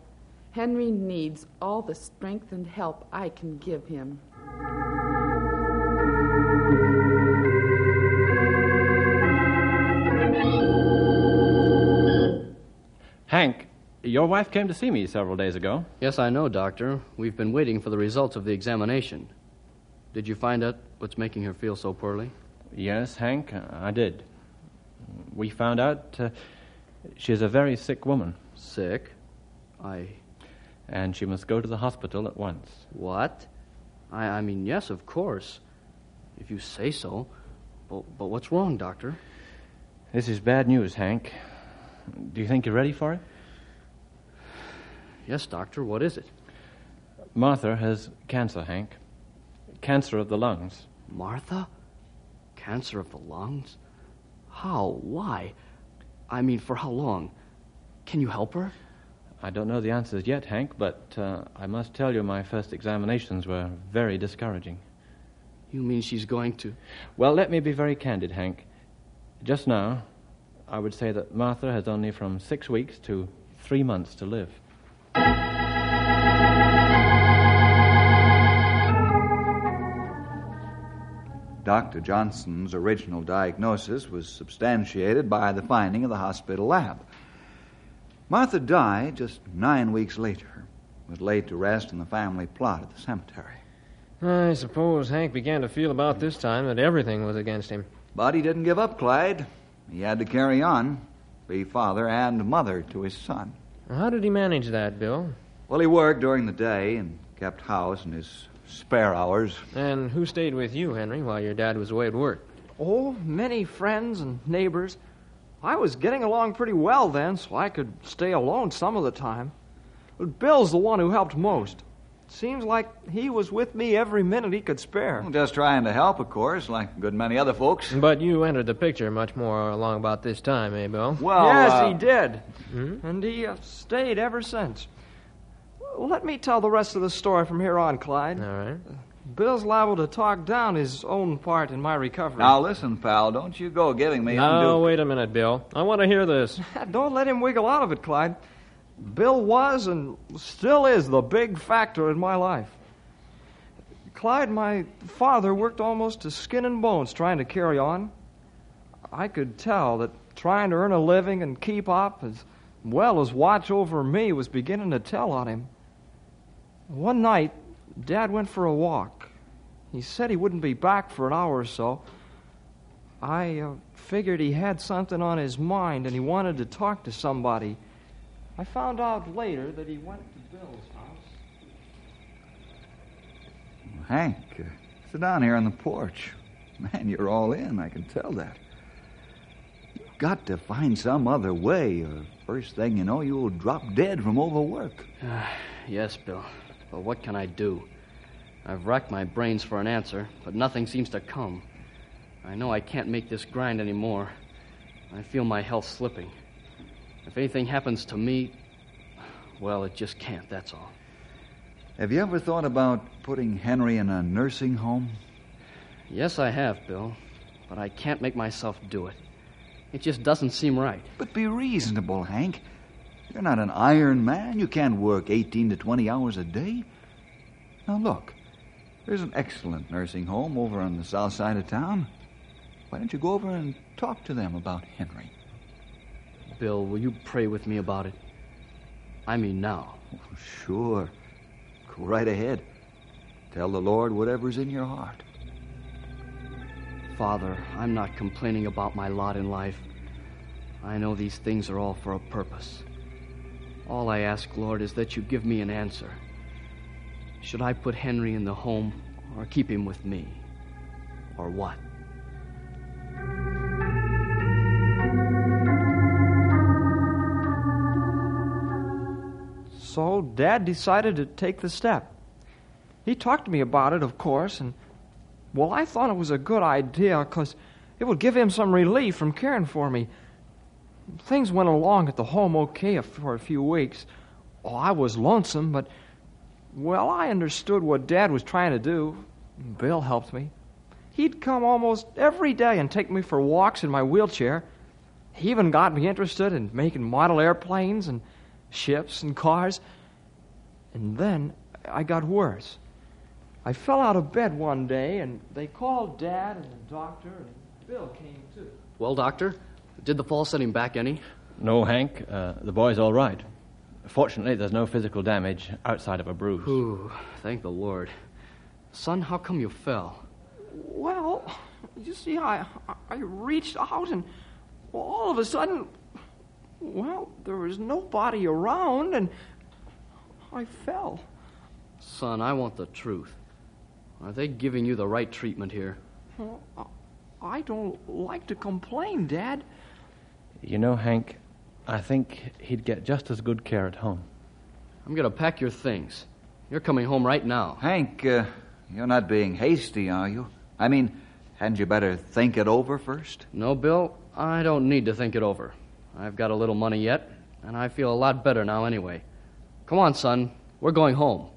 Henry 0.51 0.91
needs 0.91 1.47
all 1.61 1.81
the 1.81 1.95
strength 1.95 2.51
and 2.51 2.65
help 2.65 3.07
I 3.11 3.29
can 3.29 3.57
give 3.57 3.85
him. 3.87 4.19
Your 14.03 14.27
wife 14.27 14.51
came 14.51 14.67
to 14.67 14.73
see 14.73 14.89
me 14.91 15.05
several 15.07 15.35
days 15.35 15.55
ago. 15.55 15.85
yes, 15.99 16.17
I 16.19 16.29
know, 16.29 16.49
Doctor. 16.49 16.99
We've 17.17 17.35
been 17.35 17.51
waiting 17.51 17.81
for 17.81 17.89
the 17.89 17.97
results 17.97 18.35
of 18.35 18.45
the 18.45 18.51
examination. 18.51 19.29
Did 20.13 20.27
you 20.27 20.35
find 20.35 20.63
out 20.63 20.77
what's 20.99 21.17
making 21.17 21.43
her 21.43 21.53
feel 21.53 21.75
so 21.75 21.93
poorly? 21.93 22.31
Yes, 22.75 23.15
Hank, 23.15 23.53
I 23.53 23.91
did. 23.91 24.23
We 25.35 25.49
found 25.49 25.79
out 25.79 26.15
uh, 26.19 26.29
she's 27.17 27.41
a 27.41 27.47
very 27.47 27.75
sick 27.75 28.05
woman, 28.05 28.35
Sick? 28.55 29.11
I. 29.83 30.07
and 30.87 31.15
she 31.15 31.25
must 31.25 31.47
go 31.47 31.59
to 31.61 31.67
the 31.67 31.77
hospital 31.77 32.27
at 32.27 32.37
once. 32.37 32.69
What? 32.93 33.45
I, 34.11 34.25
I 34.27 34.41
mean, 34.41 34.65
yes, 34.65 34.89
of 34.89 35.05
course. 35.05 35.59
If 36.39 36.49
you 36.51 36.59
say 36.59 36.91
so. 36.91 37.27
But, 37.89 38.03
but 38.17 38.27
what's 38.27 38.51
wrong, 38.51 38.77
Doctor? 38.77 39.17
This 40.13 40.27
is 40.27 40.39
bad 40.39 40.67
news, 40.67 40.93
Hank. 40.93 41.33
Do 42.33 42.41
you 42.41 42.47
think 42.47 42.65
you're 42.65 42.75
ready 42.75 42.91
for 42.93 43.13
it? 43.13 43.19
Yes, 45.27 45.45
Doctor, 45.45 45.83
what 45.83 46.01
is 46.01 46.17
it? 46.17 46.25
Martha 47.33 47.75
has 47.75 48.09
cancer, 48.27 48.63
Hank. 48.63 48.97
Cancer 49.81 50.17
of 50.17 50.29
the 50.29 50.37
lungs. 50.37 50.87
Martha? 51.07 51.67
Cancer 52.55 52.99
of 52.99 53.09
the 53.11 53.17
lungs? 53.17 53.77
How? 54.49 54.99
Why? 55.01 55.53
I 56.29 56.41
mean, 56.41 56.59
for 56.59 56.75
how 56.75 56.89
long? 56.89 57.31
Can 58.05 58.21
you 58.21 58.27
help 58.27 58.53
her? 58.53 58.71
I 59.43 59.49
don't 59.49 59.67
know 59.67 59.81
the 59.81 59.91
answers 59.91 60.27
yet, 60.27 60.45
Hank, 60.45 60.77
but 60.77 61.01
uh, 61.17 61.43
I 61.55 61.65
must 61.65 61.93
tell 61.93 62.13
you 62.13 62.21
my 62.21 62.43
first 62.43 62.73
examinations 62.73 63.47
were 63.47 63.69
very 63.91 64.17
discouraging. 64.17 64.79
You 65.71 65.81
mean 65.81 66.01
she's 66.01 66.25
going 66.25 66.53
to. 66.57 66.75
Well, 67.17 67.33
let 67.33 67.49
me 67.49 67.59
be 67.59 67.71
very 67.71 67.95
candid, 67.95 68.31
Hank. 68.31 68.67
Just 69.43 69.67
now, 69.67 70.03
I 70.67 70.79
would 70.79 70.93
say 70.93 71.11
that 71.11 71.33
Martha 71.33 71.71
has 71.71 71.87
only 71.87 72.11
from 72.11 72.39
six 72.39 72.69
weeks 72.69 72.99
to 72.99 73.27
three 73.59 73.81
months 73.83 74.13
to 74.15 74.25
live. 74.25 74.49
Dr. 81.63 82.01
Johnson's 82.01 82.73
original 82.73 83.21
diagnosis 83.21 84.09
was 84.09 84.27
substantiated 84.27 85.29
by 85.29 85.51
the 85.51 85.61
finding 85.61 86.03
of 86.03 86.09
the 86.09 86.17
hospital 86.17 86.67
lab. 86.67 86.99
Martha 88.29 88.59
died 88.59 89.15
just 89.15 89.41
nine 89.53 89.91
weeks 89.91 90.17
later, 90.17 90.65
was 91.07 91.21
laid 91.21 91.47
to 91.47 91.55
rest 91.55 91.91
in 91.91 91.99
the 91.99 92.05
family 92.05 92.47
plot 92.47 92.81
at 92.81 92.95
the 92.95 93.01
cemetery. 93.01 93.55
I 94.21 94.53
suppose 94.53 95.09
Hank 95.09 95.33
began 95.33 95.61
to 95.61 95.69
feel 95.69 95.91
about 95.91 96.19
this 96.19 96.37
time 96.37 96.65
that 96.67 96.79
everything 96.79 97.25
was 97.25 97.35
against 97.35 97.69
him. 97.69 97.85
But 98.15 98.35
he 98.35 98.41
didn't 98.41 98.63
give 98.63 98.79
up, 98.79 98.97
Clyde. 98.99 99.45
He 99.91 100.01
had 100.01 100.19
to 100.19 100.25
carry 100.25 100.61
on, 100.61 101.05
be 101.47 101.63
father 101.63 102.07
and 102.07 102.45
mother 102.45 102.83
to 102.91 103.01
his 103.01 103.13
son. 103.15 103.53
How 103.89 104.09
did 104.09 104.23
he 104.23 104.29
manage 104.29 104.67
that, 104.67 104.99
Bill? 104.99 105.33
Well, 105.67 105.79
he 105.79 105.87
worked 105.87 106.21
during 106.21 106.45
the 106.45 106.51
day 106.51 106.97
and 106.97 107.17
kept 107.37 107.61
house 107.61 108.05
in 108.05 108.11
his 108.11 108.47
spare 108.71 109.13
hours. 109.13 109.57
And 109.75 110.09
who 110.09 110.25
stayed 110.25 110.53
with 110.53 110.73
you, 110.73 110.93
Henry, 110.93 111.21
while 111.21 111.39
your 111.39 111.53
dad 111.53 111.77
was 111.77 111.91
away 111.91 112.07
at 112.07 112.13
work? 112.13 112.47
Oh, 112.79 113.15
many 113.23 113.63
friends 113.63 114.21
and 114.21 114.39
neighbors. 114.47 114.97
I 115.63 115.75
was 115.75 115.95
getting 115.95 116.23
along 116.23 116.55
pretty 116.55 116.73
well 116.73 117.09
then, 117.09 117.37
so 117.37 117.55
I 117.55 117.69
could 117.69 117.93
stay 118.03 118.31
alone 118.31 118.71
some 118.71 118.95
of 118.95 119.03
the 119.03 119.11
time. 119.11 119.51
But 120.17 120.39
Bill's 120.39 120.71
the 120.71 120.77
one 120.77 120.99
who 120.99 121.11
helped 121.11 121.35
most. 121.35 121.83
Seems 122.27 122.63
like 122.63 123.09
he 123.09 123.29
was 123.29 123.51
with 123.51 123.75
me 123.75 123.95
every 123.95 124.23
minute 124.23 124.53
he 124.53 124.61
could 124.61 124.79
spare. 124.79 125.23
Just 125.31 125.53
trying 125.53 125.83
to 125.83 125.91
help, 125.91 126.19
of 126.19 126.29
course, 126.29 126.69
like 126.69 126.89
a 126.95 126.99
good 126.99 127.13
many 127.13 127.37
other 127.37 127.53
folks. 127.53 127.91
But 127.91 128.21
you 128.21 128.45
entered 128.45 128.67
the 128.67 128.73
picture 128.73 129.11
much 129.11 129.35
more 129.35 129.69
along 129.69 129.97
about 129.97 130.23
this 130.23 130.39
time, 130.39 130.73
eh, 130.73 130.87
Bill? 130.87 131.17
Well, 131.19 131.45
yes, 131.47 131.71
uh, 131.71 131.87
he 131.89 131.93
did. 131.93 132.35
Hmm? 132.71 133.05
And 133.05 133.21
he 133.21 133.45
uh, 133.45 133.57
stayed 133.61 134.17
ever 134.17 134.41
since. 134.41 134.87
Well, 135.97 136.09
let 136.09 136.25
me 136.25 136.37
tell 136.37 136.61
the 136.61 136.69
rest 136.69 136.95
of 136.95 137.01
the 137.01 137.09
story 137.09 137.45
from 137.45 137.59
here 137.59 137.77
on, 137.77 137.97
Clyde. 137.97 138.39
All 138.39 138.45
right. 138.45 138.77
Bill's 139.35 139.63
liable 139.63 139.95
to 139.97 140.07
talk 140.07 140.45
down 140.45 140.75
his 140.75 141.03
own 141.03 141.37
part 141.37 141.71
in 141.71 141.81
my 141.81 141.95
recovery. 141.95 142.39
Now, 142.39 142.59
listen, 142.59 142.97
pal, 142.97 143.31
don't 143.31 143.57
you 143.57 143.69
go 143.69 143.93
giving 143.93 144.23
me 144.23 144.35
Now, 144.35 144.59
undue... 144.59 144.83
wait 144.83 144.99
a 144.99 145.05
minute, 145.05 145.31
Bill. 145.31 145.65
I 145.73 145.83
want 145.83 146.01
to 146.01 146.07
hear 146.07 146.25
this. 146.25 146.59
Don't 146.91 147.13
let 147.13 147.27
him 147.27 147.39
wiggle 147.39 147.67
out 147.67 147.83
of 147.83 147.91
it, 147.91 148.01
Clyde. 148.01 148.35
Bill 149.13 149.41
was 149.41 149.87
and 149.87 150.17
still 150.37 150.85
is 150.85 151.07
the 151.07 151.21
big 151.21 151.57
factor 151.59 152.11
in 152.11 152.19
my 152.19 152.35
life. 152.35 152.69
Clyde, 154.13 154.51
my 154.51 154.85
father 155.07 155.53
worked 155.53 155.79
almost 155.79 156.21
to 156.21 156.31
skin 156.31 156.65
and 156.65 156.81
bones 156.81 157.13
trying 157.13 157.37
to 157.37 157.45
carry 157.45 157.79
on. 157.79 158.11
I 159.11 159.27
could 159.27 159.57
tell 159.57 159.97
that 159.99 160.11
trying 160.35 160.69
to 160.71 160.75
earn 160.75 160.91
a 160.91 160.99
living 160.99 161.41
and 161.43 161.59
keep 161.59 161.89
up 161.89 162.23
as 162.23 162.43
well 162.83 163.21
as 163.21 163.31
watch 163.31 163.71
over 163.71 164.03
me 164.03 164.31
was 164.33 164.47
beginning 164.47 164.91
to 164.91 164.99
tell 164.99 165.31
on 165.31 165.47
him. 165.47 165.67
One 166.91 167.21
night, 167.21 167.53
Dad 168.03 168.31
went 168.31 168.49
for 168.49 168.65
a 168.65 168.73
walk. 168.73 169.29
He 169.93 170.01
said 170.01 170.29
he 170.29 170.35
wouldn't 170.35 170.61
be 170.61 170.73
back 170.73 171.09
for 171.09 171.25
an 171.25 171.31
hour 171.33 171.57
or 171.57 171.65
so. 171.65 172.01
I 173.21 173.59
uh, 173.59 173.75
figured 173.93 174.41
he 174.41 174.51
had 174.51 174.81
something 174.81 175.21
on 175.21 175.37
his 175.37 175.57
mind 175.57 176.05
and 176.05 176.13
he 176.13 176.19
wanted 176.19 176.57
to 176.57 176.65
talk 176.65 177.03
to 177.05 177.11
somebody. 177.11 177.77
I 178.57 178.65
found 178.65 178.99
out 178.99 179.33
later 179.33 179.71
that 179.71 179.87
he 179.87 179.99
went 179.99 180.21
to 180.21 180.57
Bill's 180.57 180.83
house. 180.93 181.07
Hank, 184.09 184.35
uh, 184.59 184.63
sit 185.13 185.21
down 185.21 185.43
here 185.43 185.55
on 185.55 185.63
the 185.63 185.71
porch. 185.71 186.31
Man, 186.79 187.07
you're 187.07 187.29
all 187.29 187.53
in, 187.53 187.79
I 187.79 187.87
can 187.87 188.03
tell 188.03 188.33
that. 188.33 188.57
You've 189.95 190.17
got 190.17 190.45
to 190.47 190.57
find 190.57 190.99
some 190.99 191.25
other 191.25 191.53
way, 191.53 192.01
or 192.01 192.25
first 192.45 192.75
thing 192.75 192.97
you 192.97 193.05
know, 193.05 193.21
you'll 193.21 193.49
drop 193.49 193.83
dead 193.93 194.21
from 194.21 194.37
overwork. 194.37 195.05
yes, 195.87 196.17
Bill. 196.17 196.43
But 196.91 196.99
what 196.99 197.23
can 197.23 197.35
I 197.35 197.45
do? 197.45 197.87
I've 198.65 198.85
racked 198.85 199.09
my 199.09 199.23
brains 199.23 199.63
for 199.63 199.79
an 199.79 199.87
answer, 199.87 200.27
but 200.43 200.53
nothing 200.53 200.85
seems 200.85 201.09
to 201.09 201.19
come. 201.19 201.63
I 202.45 202.53
know 202.55 202.71
I 202.71 202.79
can't 202.79 203.07
make 203.07 203.29
this 203.29 203.45
grind 203.45 203.81
anymore. 203.81 204.29
I 205.13 205.23
feel 205.23 205.43
my 205.43 205.61
health 205.61 205.87
slipping. 205.87 206.29
If 207.25 207.37
anything 207.37 207.65
happens 207.65 208.05
to 208.05 208.17
me, 208.17 208.53
well, 209.59 209.83
it 209.83 209.95
just 209.95 210.19
can't, 210.19 210.49
that's 210.49 210.73
all. 210.73 210.91
Have 211.97 212.11
you 212.11 212.21
ever 212.21 212.39
thought 212.39 212.65
about 212.65 213.05
putting 213.23 213.57
Henry 213.57 213.97
in 213.97 214.09
a 214.09 214.23
nursing 214.23 214.75
home? 214.75 215.09
Yes, 216.09 216.39
I 216.39 216.49
have, 216.49 216.79
Bill. 216.87 217.15
But 217.69 217.77
I 217.77 217.89
can't 217.89 218.21
make 218.21 218.35
myself 218.35 218.77
do 218.89 219.07
it. 219.07 219.15
It 219.93 220.01
just 220.01 220.23
doesn't 220.23 220.51
seem 220.51 220.77
right. 220.77 221.01
But 221.17 221.33
be 221.33 221.47
reasonable, 221.47 222.23
Hank. 222.23 222.61
You're 223.33 223.41
not 223.41 223.59
an 223.59 223.71
iron 223.71 224.25
man. 224.25 224.59
You 224.59 224.67
can't 224.67 224.97
work 224.97 225.29
18 225.29 225.69
to 225.69 225.75
20 225.77 226.09
hours 226.09 226.37
a 226.37 226.43
day. 226.43 226.83
Now, 227.87 227.97
look. 227.97 228.33
There's 229.05 229.21
an 229.21 229.33
excellent 229.35 229.89
nursing 229.89 230.25
home 230.25 230.57
over 230.57 230.79
on 230.79 230.97
the 230.97 231.03
south 231.03 231.33
side 231.33 231.57
of 231.57 231.67
town. 231.67 232.07
Why 232.89 232.99
don't 232.99 233.11
you 233.11 233.19
go 233.19 233.33
over 233.33 233.49
and 233.49 233.73
talk 233.97 234.23
to 234.25 234.33
them 234.33 234.55
about 234.55 234.83
Henry? 234.83 235.31
Bill, 236.59 236.85
will 236.85 236.99
you 236.99 237.13
pray 237.25 237.47
with 237.47 237.65
me 237.65 237.77
about 237.77 238.05
it? 238.05 238.13
I 239.25 239.37
mean, 239.37 239.61
now. 239.61 239.95
Oh, 240.13 240.35
sure. 240.65 241.09
Go 241.95 242.03
right 242.03 242.27
ahead. 242.27 242.61
Tell 243.53 243.69
the 243.69 243.81
Lord 243.81 244.11
whatever's 244.11 244.57
in 244.57 244.69
your 244.69 244.85
heart. 244.85 245.23
Father, 247.17 247.57
I'm 247.77 247.93
not 247.93 248.15
complaining 248.17 248.67
about 248.67 248.95
my 248.95 249.07
lot 249.07 249.37
in 249.37 249.49
life. 249.49 249.77
I 250.83 250.97
know 250.97 251.15
these 251.15 251.37
things 251.37 251.69
are 251.69 251.79
all 251.79 251.93
for 251.93 252.13
a 252.13 252.19
purpose. 252.19 252.83
All 253.91 254.07
I 254.07 254.19
ask, 254.19 254.55
Lord, 254.55 254.81
is 254.81 254.93
that 254.93 255.17
you 255.17 255.21
give 255.21 255.43
me 255.43 255.59
an 255.59 255.69
answer. 255.69 256.09
Should 257.41 257.61
I 257.61 257.73
put 257.73 257.93
Henry 257.93 258.35
in 258.35 258.45
the 258.45 258.53
home 258.53 258.93
or 259.37 259.45
keep 259.45 259.69
him 259.69 259.83
with 259.83 260.05
me? 260.05 260.29
Or 261.37 261.49
what? 261.49 261.75
So 269.77 270.21
Dad 270.21 270.63
decided 270.63 271.17
to 271.17 271.25
take 271.25 271.59
the 271.59 271.69
step. 271.69 272.13
He 273.03 273.13
talked 273.13 273.43
to 273.43 273.51
me 273.51 273.59
about 273.59 273.91
it, 273.91 274.03
of 274.03 274.17
course, 274.17 274.61
and, 274.61 274.73
well, 275.53 275.73
I 275.73 275.83
thought 275.83 276.09
it 276.09 276.15
was 276.15 276.31
a 276.31 276.37
good 276.37 276.63
idea 276.63 277.19
because 277.19 277.57
it 277.99 278.05
would 278.05 278.19
give 278.19 278.37
him 278.37 278.49
some 278.49 278.73
relief 278.73 279.17
from 279.17 279.33
caring 279.33 279.65
for 279.65 279.89
me. 279.89 280.07
Things 281.19 281.51
went 281.51 281.69
along 281.69 282.07
at 282.07 282.15
the 282.15 282.23
home 282.23 282.55
okay 282.55 282.99
for 283.01 283.33
a 283.33 283.39
few 283.39 283.61
weeks. 283.61 284.05
Oh, 284.63 284.75
I 284.75 284.91
was 284.91 285.17
lonesome, 285.17 285.71
but, 285.71 285.87
well, 286.75 287.09
I 287.09 287.29
understood 287.29 287.83
what 287.83 288.07
Dad 288.07 288.31
was 288.31 288.43
trying 288.43 288.71
to 288.71 288.79
do. 288.79 289.23
Bill 289.77 290.01
helped 290.01 290.33
me. 290.33 290.49
He'd 291.11 291.41
come 291.41 291.63
almost 291.63 292.07
every 292.17 292.53
day 292.53 292.79
and 292.79 292.89
take 292.89 293.11
me 293.11 293.21
for 293.21 293.41
walks 293.41 293.83
in 293.83 293.89
my 293.89 294.03
wheelchair. 294.03 294.63
He 295.33 295.51
even 295.51 295.71
got 295.71 295.93
me 295.93 296.07
interested 296.07 296.53
in 296.53 296.69
making 296.73 297.03
model 297.03 297.39
airplanes 297.39 298.07
and 298.07 298.21
ships 298.69 299.23
and 299.23 299.35
cars. 299.35 299.81
And 300.93 301.17
then 301.17 301.53
I 301.85 302.03
got 302.03 302.23
worse. 302.23 302.77
I 303.63 303.73
fell 303.73 304.01
out 304.01 304.15
of 304.15 304.31
bed 304.31 304.57
one 304.57 304.87
day, 304.87 305.19
and 305.19 305.39
they 305.53 305.67
called 305.67 306.17
Dad 306.17 306.57
and 306.57 306.65
the 306.65 306.89
doctor, 306.89 307.29
and 307.29 307.87
Bill 307.87 308.07
came 308.07 308.41
too. 308.55 308.71
Well, 308.97 309.13
Doctor, 309.13 309.55
did 310.03 310.17
the 310.17 310.23
fall 310.23 310.45
set 310.45 310.61
him 310.61 310.71
back 310.71 310.97
any? 310.97 311.21
No, 311.59 311.83
Hank. 311.83 312.25
Uh, 312.29 312.53
the 312.61 312.71
boy's 312.71 312.99
all 312.99 313.13
right. 313.13 313.39
Fortunately, 314.07 314.55
there's 314.55 314.71
no 314.71 314.85
physical 314.85 315.21
damage 315.21 315.69
outside 315.85 316.19
of 316.19 316.27
a 316.27 316.33
bruise. 316.33 316.67
Ooh, 316.67 317.11
thank 317.43 317.61
the 317.61 317.69
Lord. 317.71 318.09
Son, 318.91 319.21
how 319.21 319.37
come 319.37 319.59
you 319.59 319.69
fell? 319.69 320.23
Well, 320.73 321.45
you 321.97 322.13
see, 322.13 322.37
I 322.37 322.65
I 323.09 323.15
reached 323.15 323.77
out, 323.77 324.09
and 324.09 324.23
all 324.91 325.29
of 325.29 325.37
a 325.37 325.45
sudden, 325.45 325.87
well, 326.79 327.29
there 327.43 327.57
was 327.57 327.77
nobody 327.77 328.47
around, 328.47 329.13
and 329.13 329.29
I 330.51 330.65
fell. 330.65 331.19
Son, 331.99 332.41
I 332.41 332.53
want 332.53 332.75
the 332.75 332.87
truth. 332.87 333.33
Are 334.23 334.31
they 334.31 334.47
giving 334.47 334.85
you 334.85 334.95
the 334.95 335.07
right 335.07 335.31
treatment 335.31 335.71
here? 335.71 335.97
Well, 336.37 336.61
I 337.41 337.61
don't 337.61 337.97
like 338.09 338.47
to 338.47 338.55
complain, 338.55 339.27
Dad. 339.27 339.63
You 340.61 340.77
know, 340.77 340.95
Hank, 340.95 341.37
I 341.87 342.01
think 342.01 342.53
he'd 342.59 342.85
get 342.85 343.03
just 343.03 343.31
as 343.31 343.41
good 343.41 343.65
care 343.65 343.87
at 343.87 343.95
home. 343.95 344.23
I'm 345.05 345.15
going 345.15 345.23
to 345.23 345.35
pack 345.35 345.59
your 345.59 345.71
things. 345.71 346.25
You're 346.69 346.79
coming 346.79 347.05
home 347.05 347.25
right 347.25 347.43
now. 347.43 347.77
Hank, 347.81 348.23
uh, 348.25 348.45
you're 348.93 349.07
not 349.07 349.27
being 349.27 349.55
hasty, 349.55 350.09
are 350.09 350.29
you? 350.29 350.47
I 350.77 350.87
mean, 350.87 351.19
hadn't 351.55 351.79
you 351.79 351.85
better 351.85 352.15
think 352.15 352.57
it 352.57 352.67
over 352.67 352.99
first? 352.99 353.47
No, 353.51 353.73
Bill, 353.73 354.15
I 354.35 354.61
don't 354.61 354.87
need 354.87 355.05
to 355.05 355.15
think 355.15 355.35
it 355.35 355.43
over. 355.43 355.73
I've 356.17 356.35
got 356.35 356.51
a 356.51 356.55
little 356.55 356.75
money 356.75 357.01
yet, 357.01 357.31
and 357.63 357.75
I 357.75 357.87
feel 357.87 358.11
a 358.11 358.15
lot 358.15 358.43
better 358.43 358.63
now 358.63 358.85
anyway. 358.85 359.23
Come 359.87 359.97
on, 359.97 360.13
son. 360.13 360.51
We're 360.79 360.91
going 360.91 361.15
home. 361.15 361.49